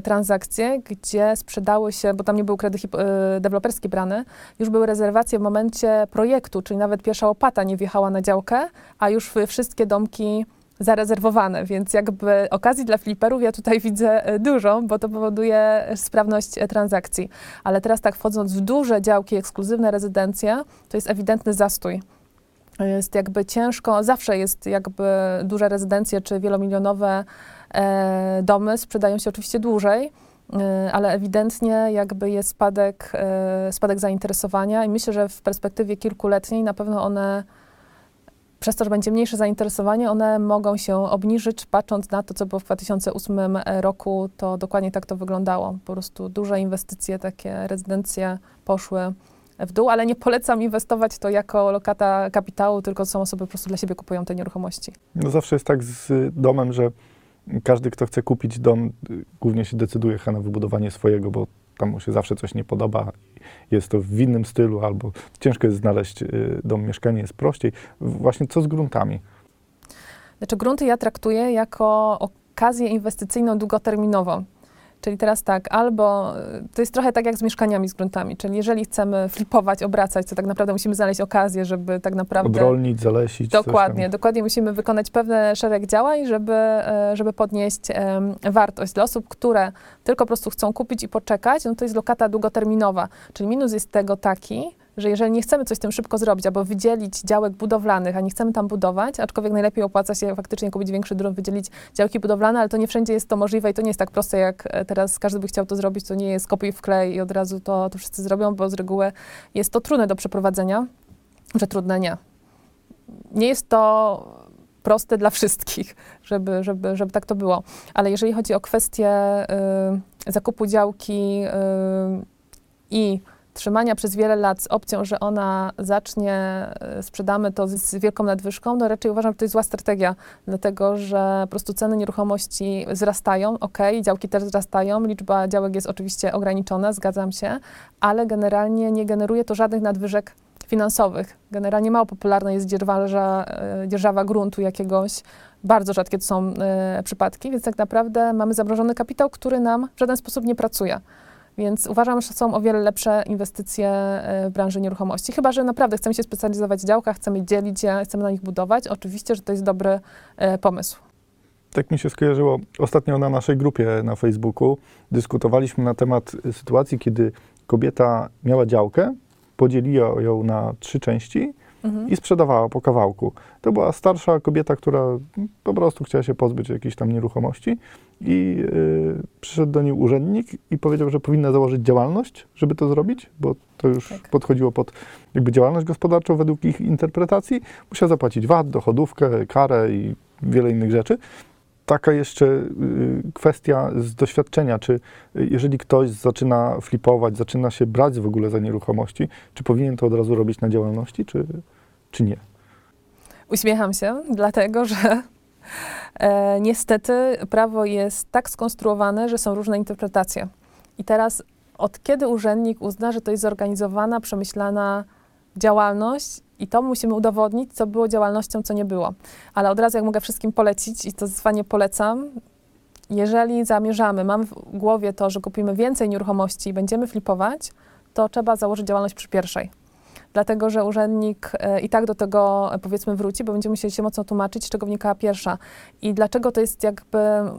transakcje, 0.04 0.78
gdzie 0.78 1.36
sprzedały 1.36 1.92
się, 1.92 2.14
bo 2.14 2.24
tam 2.24 2.36
nie 2.36 2.44
był 2.44 2.56
kredyt 2.56 2.80
hip- 2.80 2.94
e, 2.94 3.40
deweloperski 3.40 3.88
brany, 3.88 4.24
już 4.58 4.70
były 4.70 4.86
rezerwacje 4.86 5.38
w 5.38 5.42
momencie 5.42 6.06
projektu, 6.10 6.62
czyli 6.62 6.78
nawet 6.78 7.02
pierwsza 7.02 7.26
łopata 7.26 7.62
nie 7.62 7.76
wjechała 7.76 8.10
na 8.10 8.22
działkę, 8.22 8.68
a 8.98 9.10
już 9.10 9.32
wszystkie 9.46 9.86
domki 9.86 10.46
zarezerwowane, 10.84 11.64
więc 11.64 11.92
jakby 11.92 12.50
okazji 12.50 12.84
dla 12.84 12.98
fliperów 12.98 13.42
ja 13.42 13.52
tutaj 13.52 13.80
widzę 13.80 14.26
e, 14.26 14.38
dużo, 14.38 14.82
bo 14.82 14.98
to 14.98 15.08
powoduje 15.08 15.92
sprawność 15.96 16.58
e, 16.58 16.68
transakcji. 16.68 17.28
Ale 17.64 17.80
teraz 17.80 18.00
tak 18.00 18.16
wchodząc 18.16 18.52
w 18.52 18.60
duże 18.60 19.02
działki, 19.02 19.36
ekskluzywne 19.36 19.90
rezydencje, 19.90 20.62
to 20.88 20.96
jest 20.96 21.10
ewidentny 21.10 21.54
zastój. 21.54 22.02
Jest 22.80 23.14
jakby 23.14 23.44
ciężko, 23.44 24.04
zawsze 24.04 24.38
jest 24.38 24.66
jakby 24.66 25.04
duże 25.44 25.68
rezydencje 25.68 26.20
czy 26.20 26.40
wielomilionowe 26.40 27.24
e, 27.74 28.40
domy, 28.42 28.78
sprzedają 28.78 29.18
się 29.18 29.30
oczywiście 29.30 29.58
dłużej, 29.58 30.12
e, 30.52 30.92
ale 30.92 31.12
ewidentnie 31.12 31.88
jakby 31.92 32.30
jest 32.30 32.48
spadek, 32.48 33.12
e, 33.14 33.72
spadek 33.72 33.98
zainteresowania 33.98 34.84
i 34.84 34.88
myślę, 34.88 35.12
że 35.12 35.28
w 35.28 35.42
perspektywie 35.42 35.96
kilkuletniej 35.96 36.62
na 36.62 36.74
pewno 36.74 37.04
one 37.04 37.44
przez 38.62 38.76
to, 38.76 38.84
że 38.84 38.90
będzie 38.90 39.10
mniejsze 39.10 39.36
zainteresowanie, 39.36 40.10
one 40.10 40.38
mogą 40.38 40.76
się 40.76 40.96
obniżyć. 40.96 41.66
Patrząc 41.66 42.10
na 42.10 42.22
to, 42.22 42.34
co 42.34 42.46
było 42.46 42.60
w 42.60 42.64
2008 42.64 43.40
roku, 43.80 44.28
to 44.36 44.58
dokładnie 44.58 44.90
tak 44.90 45.06
to 45.06 45.16
wyglądało. 45.16 45.78
Po 45.84 45.92
prostu 45.92 46.28
duże 46.28 46.60
inwestycje, 46.60 47.18
takie 47.18 47.66
rezydencje 47.66 48.38
poszły 48.64 49.12
w 49.58 49.72
dół, 49.72 49.90
ale 49.90 50.06
nie 50.06 50.14
polecam 50.14 50.62
inwestować 50.62 51.18
to 51.18 51.30
jako 51.30 51.72
lokata 51.72 52.30
kapitału, 52.30 52.82
tylko 52.82 53.06
są 53.06 53.20
osoby 53.20 53.40
po 53.40 53.46
prostu 53.46 53.68
dla 53.68 53.76
siebie 53.76 53.94
kupują 53.94 54.24
te 54.24 54.34
nieruchomości. 54.34 54.92
No 55.14 55.30
zawsze 55.30 55.56
jest 55.56 55.66
tak 55.66 55.82
z 55.84 56.12
domem, 56.34 56.72
że 56.72 56.90
każdy, 57.64 57.90
kto 57.90 58.06
chce 58.06 58.22
kupić 58.22 58.58
dom, 58.58 58.92
y, 59.10 59.24
głównie 59.40 59.64
się 59.64 59.76
decyduje 59.76 60.18
na 60.26 60.40
wybudowanie 60.40 60.90
swojego, 60.90 61.30
bo 61.30 61.46
tam 61.82 61.90
mu 61.90 62.00
się 62.00 62.12
zawsze 62.12 62.36
coś 62.36 62.54
nie 62.54 62.64
podoba. 62.64 63.12
Jest 63.70 63.88
to 63.88 64.00
w 64.00 64.20
innym 64.20 64.44
stylu, 64.44 64.84
albo 64.84 65.12
ciężko 65.40 65.66
jest 65.66 65.76
znaleźć 65.76 66.22
y, 66.22 66.60
dom, 66.64 66.82
mieszkanie 66.82 67.20
jest 67.20 67.32
prościej. 67.32 67.72
Właśnie 68.00 68.46
co 68.46 68.62
z 68.62 68.66
gruntami? 68.66 69.20
Znaczy 70.38 70.56
grunty 70.56 70.84
ja 70.86 70.96
traktuję 70.96 71.52
jako 71.52 72.18
okazję 72.18 72.88
inwestycyjną 72.88 73.58
długoterminową. 73.58 74.44
Czyli 75.02 75.18
teraz 75.18 75.42
tak, 75.42 75.68
albo 75.70 76.34
y, 76.38 76.68
to 76.74 76.82
jest 76.82 76.94
trochę 76.94 77.12
tak 77.12 77.26
jak 77.26 77.36
z 77.36 77.42
mieszkaniami, 77.42 77.88
z 77.88 77.94
gruntami, 77.94 78.36
czyli 78.36 78.56
jeżeli 78.56 78.84
chcemy 78.84 79.28
flipować, 79.28 79.82
obracać, 79.82 80.26
to 80.26 80.34
tak 80.34 80.46
naprawdę 80.46 80.72
musimy 80.72 80.94
znaleźć 80.94 81.20
okazję, 81.20 81.64
żeby 81.64 82.00
tak 82.00 82.14
naprawdę... 82.14 82.60
Odrolnić, 82.60 83.00
zalesić? 83.00 83.50
Dokładnie, 83.50 84.08
dokładnie 84.08 84.42
musimy 84.42 84.72
wykonać 84.72 85.10
pewne 85.10 85.56
szereg 85.56 85.86
działań, 85.86 86.26
żeby, 86.26 86.52
e, 86.52 87.12
żeby 87.14 87.32
podnieść 87.32 87.80
em, 87.88 88.34
wartość. 88.52 88.92
Dla 88.92 89.04
osób, 89.04 89.28
które 89.28 89.72
tylko 90.04 90.24
po 90.24 90.28
prostu 90.28 90.50
chcą 90.50 90.72
kupić 90.72 91.02
i 91.02 91.08
poczekać, 91.08 91.64
no 91.64 91.74
to 91.74 91.84
jest 91.84 91.94
lokata 91.94 92.28
długoterminowa. 92.28 93.08
Czyli 93.32 93.48
minus 93.48 93.72
jest 93.72 93.92
tego 93.92 94.16
taki, 94.16 94.76
że 94.96 95.10
jeżeli 95.10 95.30
nie 95.32 95.42
chcemy 95.42 95.64
coś 95.64 95.76
z 95.76 95.80
tym 95.80 95.92
szybko 95.92 96.18
zrobić, 96.18 96.46
albo 96.46 96.64
wydzielić 96.64 97.20
działek 97.20 97.52
budowlanych, 97.52 98.16
a 98.16 98.20
nie 98.20 98.30
chcemy 98.30 98.52
tam 98.52 98.68
budować, 98.68 99.20
aczkolwiek 99.20 99.52
najlepiej 99.52 99.84
opłaca 99.84 100.14
się 100.14 100.36
faktycznie 100.36 100.70
kupić 100.70 100.90
większy 100.90 101.14
dron, 101.14 101.34
wydzielić 101.34 101.66
działki 101.94 102.20
budowlane, 102.20 102.58
ale 102.58 102.68
to 102.68 102.76
nie 102.76 102.86
wszędzie 102.86 103.12
jest 103.12 103.28
to 103.28 103.36
możliwe 103.36 103.70
i 103.70 103.74
to 103.74 103.82
nie 103.82 103.88
jest 103.88 103.98
tak 103.98 104.10
proste, 104.10 104.38
jak 104.38 104.64
e, 104.66 104.84
teraz 104.84 105.18
każdy 105.18 105.38
by 105.38 105.46
chciał 105.46 105.66
to 105.66 105.76
zrobić, 105.76 106.06
to 106.06 106.14
nie 106.14 106.28
jest 106.28 106.48
kopiuj 106.48 106.72
wklej 106.72 107.14
i 107.14 107.20
od 107.20 107.30
razu 107.30 107.60
to, 107.60 107.90
to 107.90 107.98
wszyscy 107.98 108.22
zrobią, 108.22 108.54
bo 108.54 108.70
z 108.70 108.74
reguły 108.74 109.12
jest 109.54 109.72
to 109.72 109.80
trudne 109.80 110.06
do 110.06 110.16
przeprowadzenia, 110.16 110.86
że 111.54 111.66
trudne 111.66 112.00
nie. 112.00 112.16
Nie 113.32 113.48
jest 113.48 113.68
to 113.68 114.42
proste 114.82 115.18
dla 115.18 115.30
wszystkich, 115.30 115.96
żeby, 116.22 116.64
żeby, 116.64 116.96
żeby 116.96 117.12
tak 117.12 117.26
to 117.26 117.34
było. 117.34 117.62
Ale 117.94 118.10
jeżeli 118.10 118.32
chodzi 118.32 118.54
o 118.54 118.60
kwestię 118.60 119.10
y, 120.28 120.32
zakupu 120.32 120.66
działki 120.66 121.42
y, 121.44 121.50
i 122.90 123.20
trzymania 123.54 123.94
przez 123.94 124.16
wiele 124.16 124.36
lat 124.36 124.62
z 124.62 124.66
opcją, 124.66 125.04
że 125.04 125.20
ona 125.20 125.72
zacznie, 125.78 126.66
y, 126.98 127.02
sprzedamy 127.02 127.52
to 127.52 127.68
z, 127.68 127.94
wielką 127.94 128.24
nadwyżką, 128.24 128.76
no 128.76 128.88
raczej 128.88 129.10
uważam, 129.10 129.32
że 129.32 129.36
to 129.36 129.44
jest 129.44 129.52
zła 129.52 129.62
strategia, 129.62 130.14
dlatego 130.46 130.96
że 130.96 131.40
po 131.42 131.50
prostu 131.50 131.74
ceny 131.74 131.96
nieruchomości 131.96 132.86
wzrastają, 132.90 133.58
ok, 133.58 133.78
działki 134.02 134.28
też 134.28 134.44
wzrastają, 134.44 135.04
liczba 135.04 135.48
działek 135.48 135.74
jest 135.74 135.86
oczywiście 135.86 136.32
ograniczona, 136.32 136.92
zgadzam 136.92 137.32
się, 137.32 137.58
ale 138.00 138.26
generalnie 138.26 138.92
nie 138.92 139.06
generuje 139.06 139.44
to 139.44 139.54
żadnych 139.54 139.82
nadwyżek 139.82 140.34
finansowych. 140.66 141.36
Generalnie 141.50 141.90
mało 141.90 142.06
popularna 142.06 142.52
jest 142.52 142.66
dzierżawa, 142.66 143.44
e, 143.44 143.88
dzierżawa 143.88 144.24
gruntu 144.24 144.60
jakiegoś. 144.60 145.22
Bardzo 145.64 145.92
rzadkie 145.92 146.18
to 146.18 146.24
są 146.24 146.54
e, 146.58 147.02
przypadki, 147.04 147.50
więc 147.50 147.64
tak 147.64 147.78
naprawdę 147.78 148.32
mamy 148.32 148.54
zamrożony 148.54 148.94
kapitał, 148.94 149.30
który 149.30 149.60
nam 149.60 149.88
w 149.96 149.98
żaden 149.98 150.16
sposób 150.16 150.44
nie 150.44 150.54
pracuje. 150.54 151.00
Więc 151.58 151.86
uważam, 151.86 152.20
że 152.20 152.28
są 152.28 152.54
o 152.54 152.60
wiele 152.60 152.80
lepsze 152.80 153.22
inwestycje 153.26 153.88
e, 153.88 154.50
w 154.50 154.52
branży 154.52 154.80
nieruchomości. 154.80 155.32
Chyba, 155.32 155.52
że 155.52 155.64
naprawdę 155.64 155.96
chcemy 155.96 156.14
się 156.14 156.22
specjalizować 156.22 156.80
w 156.80 156.84
działkach, 156.84 157.16
chcemy 157.16 157.44
dzielić 157.44 157.82
je, 157.82 158.00
chcemy 158.04 158.24
na 158.24 158.30
nich 158.30 158.42
budować. 158.42 158.88
Oczywiście, 158.88 159.34
że 159.34 159.42
to 159.42 159.52
jest 159.52 159.64
dobry 159.64 160.00
e, 160.36 160.58
pomysł. 160.58 160.98
Tak 161.72 161.90
mi 161.90 161.98
się 161.98 162.10
skojarzyło. 162.10 162.58
Ostatnio 162.78 163.18
na 163.18 163.30
naszej 163.30 163.56
grupie 163.56 163.86
na 164.04 164.16
Facebooku 164.16 164.78
dyskutowaliśmy 165.12 165.84
na 165.84 165.94
temat 165.94 166.32
y, 166.46 166.52
sytuacji, 166.52 166.98
kiedy 166.98 167.32
kobieta 167.66 168.28
miała 168.44 168.66
działkę, 168.66 169.14
podzieliła 169.56 170.22
ją 170.22 170.42
na 170.42 170.74
trzy 170.80 171.00
części 171.00 171.54
Mhm. 171.84 172.08
i 172.08 172.16
sprzedawała 172.16 172.68
po 172.68 172.80
kawałku. 172.80 173.32
To 173.60 173.72
była 173.72 173.92
starsza 173.92 174.40
kobieta, 174.40 174.76
która 174.76 175.18
po 175.64 175.74
prostu 175.74 176.04
chciała 176.04 176.22
się 176.22 176.34
pozbyć 176.34 176.68
jakiejś 176.68 176.96
tam 176.96 177.12
nieruchomości 177.12 177.78
i 178.20 178.56
y, 178.58 179.22
przyszedł 179.40 179.72
do 179.72 179.82
niej 179.82 179.92
urzędnik 179.92 180.46
i 180.70 180.78
powiedział, 180.78 181.10
że 181.10 181.20
powinna 181.20 181.52
założyć 181.52 181.82
działalność, 181.82 182.46
żeby 182.54 182.74
to 182.74 182.88
zrobić, 182.88 183.30
bo 183.40 183.54
to 183.76 183.88
już 183.88 184.08
Tak. 184.08 184.30
podchodziło 184.30 184.72
pod 184.72 184.92
jakby 185.34 185.52
działalność 185.52 185.86
gospodarczą 185.86 186.36
według 186.36 186.64
ich 186.64 186.80
interpretacji. 186.80 187.60
Musiała 187.90 188.08
zapłacić 188.08 188.46
VAT, 188.46 188.70
dochodówkę, 188.70 189.46
karę 189.46 189.92
i 189.92 190.14
wiele 190.42 190.70
innych 190.70 190.90
rzeczy. 190.90 191.18
Taka 191.86 192.12
jeszcze 192.12 192.46
y, 192.46 193.22
kwestia 193.34 193.90
z 193.96 194.14
doświadczenia, 194.14 194.78
czy 194.78 194.92
y, 194.92 195.00
jeżeli 195.50 195.78
ktoś 195.78 196.10
zaczyna 196.10 196.80
flipować, 196.80 197.36
zaczyna 197.36 197.70
się 197.70 197.86
brać 197.86 198.20
w 198.20 198.26
ogóle 198.26 198.50
za 198.50 198.58
nieruchomości, 198.58 199.28
czy 199.54 199.64
powinien 199.64 199.96
to 199.96 200.06
od 200.06 200.14
razu 200.14 200.34
robić 200.34 200.60
na 200.60 200.68
działalności, 200.68 201.24
czy, 201.24 201.46
czy 202.10 202.22
nie? 202.22 202.36
Uśmiecham 203.48 203.92
się, 203.92 204.22
dlatego 204.30 204.84
że 204.84 205.22
e, 206.14 206.60
niestety 206.60 207.36
prawo 207.50 207.84
jest 207.84 208.30
tak 208.30 208.50
skonstruowane, 208.50 209.28
że 209.28 209.38
są 209.38 209.54
różne 209.54 209.78
interpretacje. 209.78 210.48
I 210.98 211.04
teraz 211.04 211.42
od 211.78 212.02
kiedy 212.02 212.28
urzędnik 212.28 212.82
uzna, 212.82 213.12
że 213.12 213.20
to 213.20 213.30
jest 213.30 213.42
zorganizowana, 213.42 214.20
przemyślana 214.20 215.04
działalność 215.56 216.40
i 216.62 216.66
to 216.66 216.82
musimy 216.82 217.14
udowodnić, 217.14 217.72
co 217.72 217.86
było 217.86 218.08
działalnością, 218.08 218.62
co 218.62 218.74
nie 218.74 218.84
było. 218.84 219.12
Ale 219.54 219.70
od 219.70 219.78
razu, 219.78 219.98
jak 219.98 220.04
mogę 220.04 220.20
wszystkim 220.20 220.52
polecić 220.52 221.04
i 221.04 221.12
to 221.12 221.26
zwanie 221.26 221.64
polecam, 221.64 222.30
jeżeli 223.10 223.64
zamierzamy, 223.64 224.24
mamy 224.24 224.44
w 224.44 224.54
głowie 224.78 225.12
to, 225.12 225.30
że 225.30 225.40
kupimy 225.40 225.74
więcej 225.74 226.08
nieruchomości 226.08 226.70
i 226.70 226.72
będziemy 226.72 227.06
flipować, 227.06 227.72
to 228.14 228.28
trzeba 228.28 228.56
założyć 228.56 228.86
działalność 228.86 229.14
przy 229.14 229.28
pierwszej 229.28 229.70
dlatego 230.32 230.70
że 230.70 230.84
urzędnik 230.84 231.52
e, 231.60 231.80
i 231.80 231.88
tak 231.88 232.04
do 232.04 232.14
tego 232.14 232.70
e, 232.74 232.78
powiedzmy 232.78 233.16
wróci, 233.16 233.44
bo 233.44 233.52
będziemy 233.52 233.72
musieli 233.72 233.92
się 233.92 234.02
mocno 234.02 234.24
tłumaczyć, 234.24 234.64
z 234.64 234.68
czego 234.68 234.86
wynikała 234.86 235.14
pierwsza. 235.14 235.58
I 236.02 236.14
dlaczego 236.14 236.52
to 236.52 236.60
jest 236.60 236.82
jakby, 236.82 237.18
e, 237.18 237.52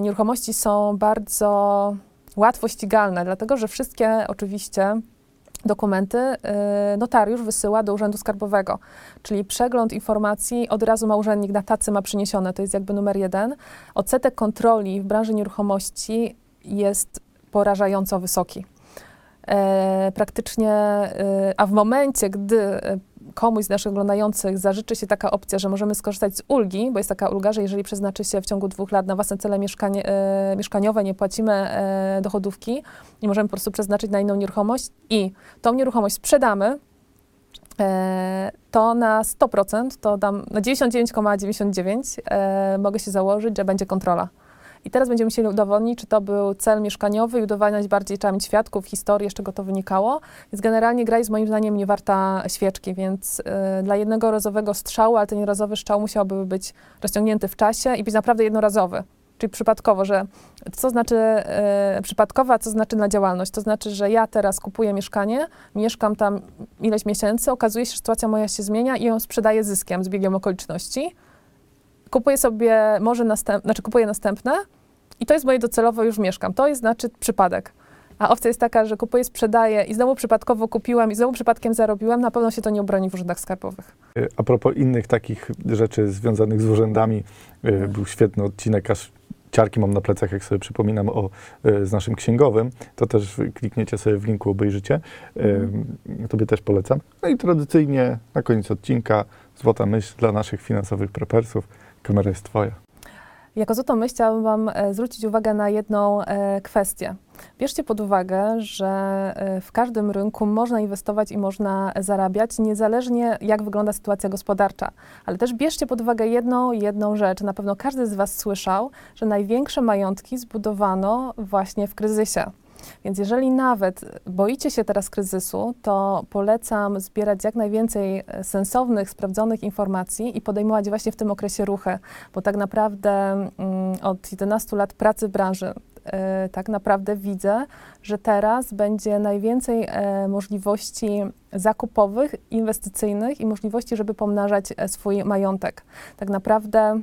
nieruchomości 0.00 0.54
są 0.54 0.96
bardzo 0.96 1.96
łatwo 2.36 2.68
ścigalne, 2.68 3.24
dlatego 3.24 3.56
że 3.56 3.68
wszystkie 3.68 4.24
oczywiście 4.28 5.00
dokumenty 5.66 6.18
e, 6.18 6.96
notariusz 6.98 7.42
wysyła 7.42 7.82
do 7.82 7.94
Urzędu 7.94 8.18
Skarbowego, 8.18 8.78
czyli 9.22 9.44
przegląd 9.44 9.92
informacji 9.92 10.68
od 10.68 10.82
razu 10.82 11.06
ma 11.06 11.16
urzędnik 11.16 11.52
na 11.52 11.62
tacy 11.62 11.92
ma 11.92 12.02
przyniesione, 12.02 12.52
to 12.52 12.62
jest 12.62 12.74
jakby 12.74 12.92
numer 12.92 13.16
jeden. 13.16 13.56
Odsetek 13.94 14.34
kontroli 14.34 15.00
w 15.00 15.04
branży 15.04 15.34
nieruchomości 15.34 16.36
jest 16.64 17.20
porażająco 17.50 18.20
wysoki. 18.20 18.64
E, 19.46 20.12
praktycznie, 20.14 20.70
e, 20.70 21.54
a 21.56 21.66
w 21.66 21.72
momencie, 21.72 22.30
gdy 22.30 22.80
komuś 23.36 23.64
z 23.64 23.68
naszych 23.68 23.92
oglądających 23.92 24.58
zażyczy 24.58 24.96
się 24.96 25.06
taka 25.06 25.30
opcja, 25.30 25.58
że 25.58 25.68
możemy 25.68 25.94
skorzystać 25.94 26.36
z 26.36 26.42
ulgi, 26.48 26.90
bo 26.92 26.98
jest 26.98 27.08
taka 27.08 27.28
ulga, 27.28 27.52
że 27.52 27.62
jeżeli 27.62 27.82
przeznaczy 27.82 28.24
się 28.24 28.40
w 28.40 28.46
ciągu 28.46 28.68
dwóch 28.68 28.92
lat 28.92 29.06
na 29.06 29.14
własne 29.14 29.38
cele 29.38 29.58
mieszkanie, 29.58 30.06
e, 30.06 30.56
mieszkaniowe, 30.56 31.04
nie 31.04 31.14
płacimy 31.14 31.52
e, 31.52 32.20
dochodówki 32.22 32.82
i 33.22 33.28
możemy 33.28 33.48
po 33.48 33.50
prostu 33.50 33.70
przeznaczyć 33.70 34.10
na 34.10 34.20
inną 34.20 34.34
nieruchomość 34.34 34.90
i 35.10 35.32
tą 35.62 35.74
nieruchomość 35.74 36.14
sprzedamy, 36.14 36.78
e, 37.80 38.50
to 38.70 38.94
na 38.94 39.22
100%, 39.22 39.96
to 40.00 40.18
dam 40.18 40.44
na 40.50 40.60
99,99 40.60 42.20
e, 42.30 42.78
mogę 42.78 42.98
się 42.98 43.10
założyć, 43.10 43.56
że 43.56 43.64
będzie 43.64 43.86
kontrola. 43.86 44.28
I 44.86 44.90
teraz 44.90 45.08
będziemy 45.08 45.26
musieli 45.26 45.48
udowodnić, 45.48 45.98
czy 45.98 46.06
to 46.06 46.20
był 46.20 46.54
cel 46.54 46.82
mieszkaniowy 46.82 47.40
i 47.40 47.42
udowadniać 47.42 47.88
bardziej, 47.88 48.18
mieć 48.32 48.44
świadków, 48.44 48.86
historię, 48.86 49.30
z 49.30 49.34
czego 49.34 49.52
to 49.52 49.64
wynikało. 49.64 50.20
Więc 50.52 50.60
generalnie 50.60 51.04
gra 51.04 51.18
jest 51.18 51.30
moim 51.30 51.46
zdaniem 51.46 51.76
nie 51.76 51.86
warta 51.86 52.42
świeczki, 52.48 52.94
więc 52.94 53.40
y, 53.80 53.82
dla 53.82 53.96
jednego 53.96 54.30
razowego 54.30 54.74
strzału, 54.74 55.16
ale 55.16 55.26
ten 55.26 55.38
jednorazowy 55.38 55.76
strzał 55.76 56.00
musiałby 56.00 56.46
być 56.46 56.74
rozciągnięty 57.02 57.48
w 57.48 57.56
czasie 57.56 57.96
i 57.96 58.04
być 58.04 58.14
naprawdę 58.14 58.44
jednorazowy. 58.44 59.02
Czyli 59.38 59.50
przypadkowo, 59.50 60.04
że 60.04 60.24
co 60.72 60.90
znaczy 60.90 61.16
e, 61.16 62.00
przypadkowa, 62.02 62.54
a 62.54 62.58
co 62.58 62.70
znaczy 62.70 62.96
na 62.96 63.08
działalność? 63.08 63.50
To 63.50 63.60
znaczy, 63.60 63.90
że 63.90 64.10
ja 64.10 64.26
teraz 64.26 64.60
kupuję 64.60 64.92
mieszkanie, 64.92 65.46
mieszkam 65.74 66.16
tam 66.16 66.40
ileś 66.80 67.06
miesięcy, 67.06 67.50
okazuje 67.50 67.86
się, 67.86 67.90
że 67.90 67.96
sytuacja 67.96 68.28
moja 68.28 68.48
się 68.48 68.62
zmienia 68.62 68.96
i 68.96 69.04
ją 69.04 69.20
sprzedaję 69.20 69.64
zyskiem 69.64 70.04
z 70.04 70.08
biegiem 70.08 70.34
okoliczności. 70.34 71.14
Kupuję 72.10 72.38
sobie 72.38 72.98
może 73.00 73.24
następ, 73.24 73.64
znaczy 73.64 73.82
kupuję 73.82 74.06
następne 74.06 74.52
i 75.20 75.26
to 75.26 75.34
jest 75.34 75.46
moje 75.46 75.58
docelowo 75.58 76.04
już 76.04 76.18
mieszkam. 76.18 76.54
To 76.54 76.68
jest 76.68 76.80
znaczy 76.80 77.08
przypadek. 77.20 77.72
A 78.18 78.28
opcja 78.28 78.48
jest 78.48 78.60
taka, 78.60 78.84
że 78.84 78.96
kupuję, 78.96 79.24
sprzedaję 79.24 79.82
i 79.82 79.94
znowu 79.94 80.14
przypadkowo 80.14 80.68
kupiłam 80.68 81.12
i 81.12 81.14
znowu 81.14 81.32
przypadkiem 81.32 81.74
zarobiłem, 81.74 82.20
na 82.20 82.30
pewno 82.30 82.50
się 82.50 82.62
to 82.62 82.70
nie 82.70 82.80
obroni 82.80 83.10
w 83.10 83.14
urzędach 83.14 83.40
skarbowych. 83.40 83.96
Y, 84.18 84.28
A 84.36 84.42
propos 84.42 84.76
innych 84.76 85.06
takich 85.06 85.50
rzeczy 85.66 86.08
związanych 86.12 86.60
z 86.60 86.68
urzędami, 86.68 87.16
y, 87.64 87.68
Mhm. 87.68 87.92
był 87.92 88.06
świetny 88.06 88.44
odcinek, 88.44 88.90
aż 88.90 89.12
ciarki 89.50 89.80
mam 89.80 89.94
na 89.94 90.00
plecach, 90.00 90.32
jak 90.32 90.44
sobie 90.44 90.58
przypominam 90.58 91.08
o, 91.08 91.30
y, 91.66 91.86
z 91.86 91.92
naszym 91.92 92.14
księgowym, 92.14 92.70
to 92.96 93.06
też 93.06 93.36
klikniecie 93.54 93.98
sobie 93.98 94.16
w 94.18 94.24
linku, 94.24 94.50
obejrzycie. 94.50 95.00
Y, 95.36 95.68
Tobie 96.28 96.46
też 96.46 96.60
polecam. 96.60 97.00
No 97.22 97.28
i 97.28 97.36
tradycyjnie 97.36 98.18
na 98.34 98.42
koniec 98.42 98.70
odcinka 98.70 99.24
złota 99.56 99.86
myśl 99.86 100.14
dla 100.18 100.32
naszych 100.32 100.62
finansowych 100.62 101.10
prepersów. 101.10 101.68
Kamera 102.02 102.28
jest 102.28 102.42
Twoja. 102.42 102.85
Jako 103.56 103.96
myśl 103.96 104.14
chciałabym 104.14 104.42
Wam 104.42 104.68
e, 104.68 104.94
zwrócić 104.94 105.24
uwagę 105.24 105.54
na 105.54 105.68
jedną 105.68 106.22
e, 106.22 106.60
kwestię. 106.60 107.14
Bierzcie 107.58 107.84
pod 107.84 108.00
uwagę, 108.00 108.60
że 108.60 108.86
e, 109.36 109.60
w 109.60 109.72
każdym 109.72 110.10
rynku 110.10 110.46
można 110.46 110.80
inwestować 110.80 111.32
i 111.32 111.38
można 111.38 111.92
zarabiać, 112.00 112.58
niezależnie 112.58 113.38
jak 113.40 113.62
wygląda 113.62 113.92
sytuacja 113.92 114.28
gospodarcza. 114.28 114.90
Ale 115.26 115.38
też 115.38 115.54
bierzcie 115.54 115.86
pod 115.86 116.00
uwagę 116.00 116.26
jedną, 116.26 116.72
jedną 116.72 117.16
rzecz. 117.16 117.40
Na 117.40 117.54
pewno 117.54 117.76
każdy 117.76 118.06
z 118.06 118.14
Was 118.14 118.36
słyszał, 118.36 118.90
że 119.14 119.26
największe 119.26 119.82
majątki 119.82 120.38
zbudowano 120.38 121.34
właśnie 121.38 121.88
w 121.88 121.94
kryzysie. 121.94 122.50
Więc 123.04 123.18
jeżeli 123.18 123.50
nawet 123.50 124.20
boicie 124.26 124.70
się 124.70 124.84
teraz 124.84 125.10
kryzysu, 125.10 125.74
to 125.82 126.24
polecam 126.30 127.00
zbierać 127.00 127.44
jak 127.44 127.54
najwięcej 127.54 128.22
e, 128.26 128.44
sensownych, 128.44 129.10
sprawdzonych 129.10 129.62
informacji 129.62 130.38
i 130.38 130.40
podejmować 130.40 130.88
właśnie 130.88 131.12
w 131.12 131.16
tym 131.16 131.30
okresie 131.30 131.64
ruchy, 131.64 131.98
bo 132.34 132.42
tak 132.42 132.56
naprawdę 132.56 133.10
mm, 133.58 133.96
od 134.02 134.32
11 134.32 134.76
lat 134.76 134.92
pracy 134.92 135.28
w 135.28 135.30
branży 135.30 135.74
e, 136.04 136.48
tak 136.48 136.68
naprawdę 136.68 137.16
widzę, 137.16 137.66
że 138.02 138.18
teraz 138.18 138.72
będzie 138.72 139.18
najwięcej 139.18 139.86
e, 139.88 140.28
możliwości 140.28 141.22
zakupowych, 141.52 142.34
inwestycyjnych 142.50 143.40
i 143.40 143.46
możliwości, 143.46 143.96
żeby 143.96 144.14
pomnażać 144.14 144.64
swój 144.86 145.24
majątek. 145.24 145.82
Tak 146.16 146.28
naprawdę 146.28 147.00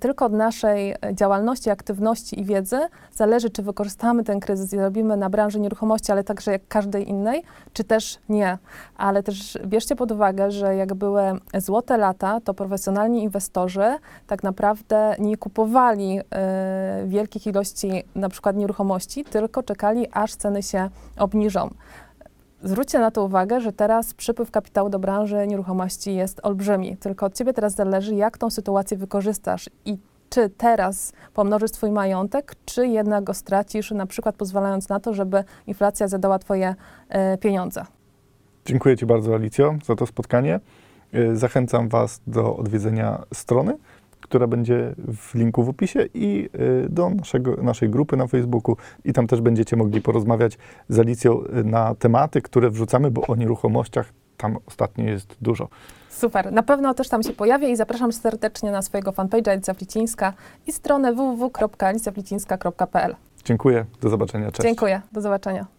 tylko 0.00 0.24
od 0.24 0.32
naszej 0.32 0.90
e, 0.90 0.96
działalności, 1.14 1.70
aktywności 1.70 2.40
i 2.40 2.44
wiedzy 2.44 2.78
zależy, 3.14 3.50
czy 3.50 3.62
wykorzystamy 3.62 4.24
ten 4.24 4.40
kryzys 4.40 4.72
i 4.72 4.76
zrobimy 4.76 5.16
na 5.16 5.30
branży 5.30 5.60
nieruchomości, 5.60 6.12
ale 6.12 6.24
także 6.24 6.52
jak 6.52 6.68
każdej 6.68 7.08
innej, 7.08 7.42
czy 7.72 7.84
też 7.84 8.18
nie. 8.28 8.58
Ale 8.96 9.22
też 9.22 9.58
bierzcie 9.66 9.96
pod 9.96 10.12
uwagę, 10.12 10.50
że 10.50 10.76
jak 10.76 10.94
były 10.94 11.22
złote 11.58 11.96
lata, 11.96 12.40
to 12.40 12.54
profesjonalni 12.54 13.22
inwestorzy 13.22 13.98
tak 14.26 14.42
naprawdę 14.42 15.16
nie 15.18 15.36
kupowali 15.36 16.20
e, 16.30 17.04
wielkich 17.06 17.46
ilości 17.46 18.04
na 18.14 18.28
przykład 18.28 18.56
nieruchomości, 18.56 19.24
tylko 19.24 19.62
czekali, 19.62 20.06
aż 20.12 20.34
ceny 20.34 20.62
się 20.62 20.90
obniżą. 21.16 21.70
Zwróćcie 22.66 22.98
na 22.98 23.10
to 23.10 23.24
uwagę, 23.24 23.60
że 23.60 23.72
teraz 23.72 24.14
przypływ 24.14 24.50
kapitału 24.50 24.88
do 24.88 24.98
branży 24.98 25.46
nieruchomości 25.46 26.14
jest 26.14 26.40
olbrzymi. 26.42 26.96
Tylko 26.96 27.26
od 27.26 27.34
ciebie 27.34 27.52
teraz 27.52 27.74
zależy, 27.74 28.14
jak 28.14 28.38
tą 28.38 28.50
sytuację 28.50 28.96
wykorzystasz 28.96 29.70
i 29.84 29.98
czy 30.28 30.50
teraz 30.50 31.12
pomnożysz 31.34 31.70
swój 31.70 31.90
majątek, 31.90 32.54
czy 32.64 32.86
jednak 32.86 33.24
go 33.24 33.34
stracisz, 33.34 33.90
na 33.90 34.06
przykład 34.06 34.36
pozwalając 34.36 34.88
na 34.88 35.00
to, 35.00 35.14
żeby 35.14 35.44
inflacja 35.66 36.08
zadała 36.08 36.38
twoje 36.38 36.74
e, 37.08 37.38
pieniądze. 37.38 37.84
Dziękuję 38.64 38.96
Ci 38.96 39.06
bardzo, 39.06 39.34
Alicjo, 39.34 39.74
za 39.84 39.96
to 39.96 40.06
spotkanie. 40.06 40.60
Y, 41.14 41.36
Zachęcam 41.36 41.88
Was 41.88 42.20
do 42.26 42.56
odwiedzenia 42.56 43.22
strony, 43.34 43.78
która 44.28 44.46
będzie 44.46 44.94
w 44.98 45.34
linku 45.34 45.64
w 45.64 45.68
opisie 45.68 46.06
i 46.14 46.48
y, 46.84 46.88
do 46.88 47.10
naszego, 47.10 47.56
naszej 47.62 47.90
grupy 47.90 48.16
na 48.16 48.26
Facebooku. 48.26 48.76
I 49.04 49.12
tam 49.12 49.26
też 49.26 49.40
będziecie 49.40 49.76
mogli 49.76 50.02
porozmawiać 50.02 50.58
z 50.88 50.98
Alicją 50.98 51.44
y, 51.44 51.64
na 51.64 51.94
tematy, 51.94 52.42
które 52.42 52.70
wrzucamy, 52.70 53.10
bo 53.10 53.26
o 53.26 53.36
nieruchomościach 53.36 54.12
tam 54.36 54.58
ostatnio 54.66 55.04
jest 55.04 55.36
dużo. 55.40 55.68
Super, 56.10 56.52
na 56.52 56.62
pewno 56.62 56.94
też 56.94 57.08
tam 57.08 57.22
się 57.22 57.32
pojawię 57.32 57.70
i 57.70 57.76
zapraszam 57.76 58.12
serdecznie 58.12 58.70
na 58.70 58.82
swojego 58.82 59.12
fanpage'a 59.12 59.50
Alicja 59.50 59.74
Flicińska 59.74 60.32
i 60.66 60.72
stronę 60.72 61.14
www.alicjaflicińska.pl. 61.14 63.16
Dziękuję, 63.44 63.84
do 64.00 64.08
zobaczenia, 64.08 64.50
cześć. 64.50 64.62
Dziękuję, 64.62 65.02
do 65.12 65.20
zobaczenia. 65.20 65.75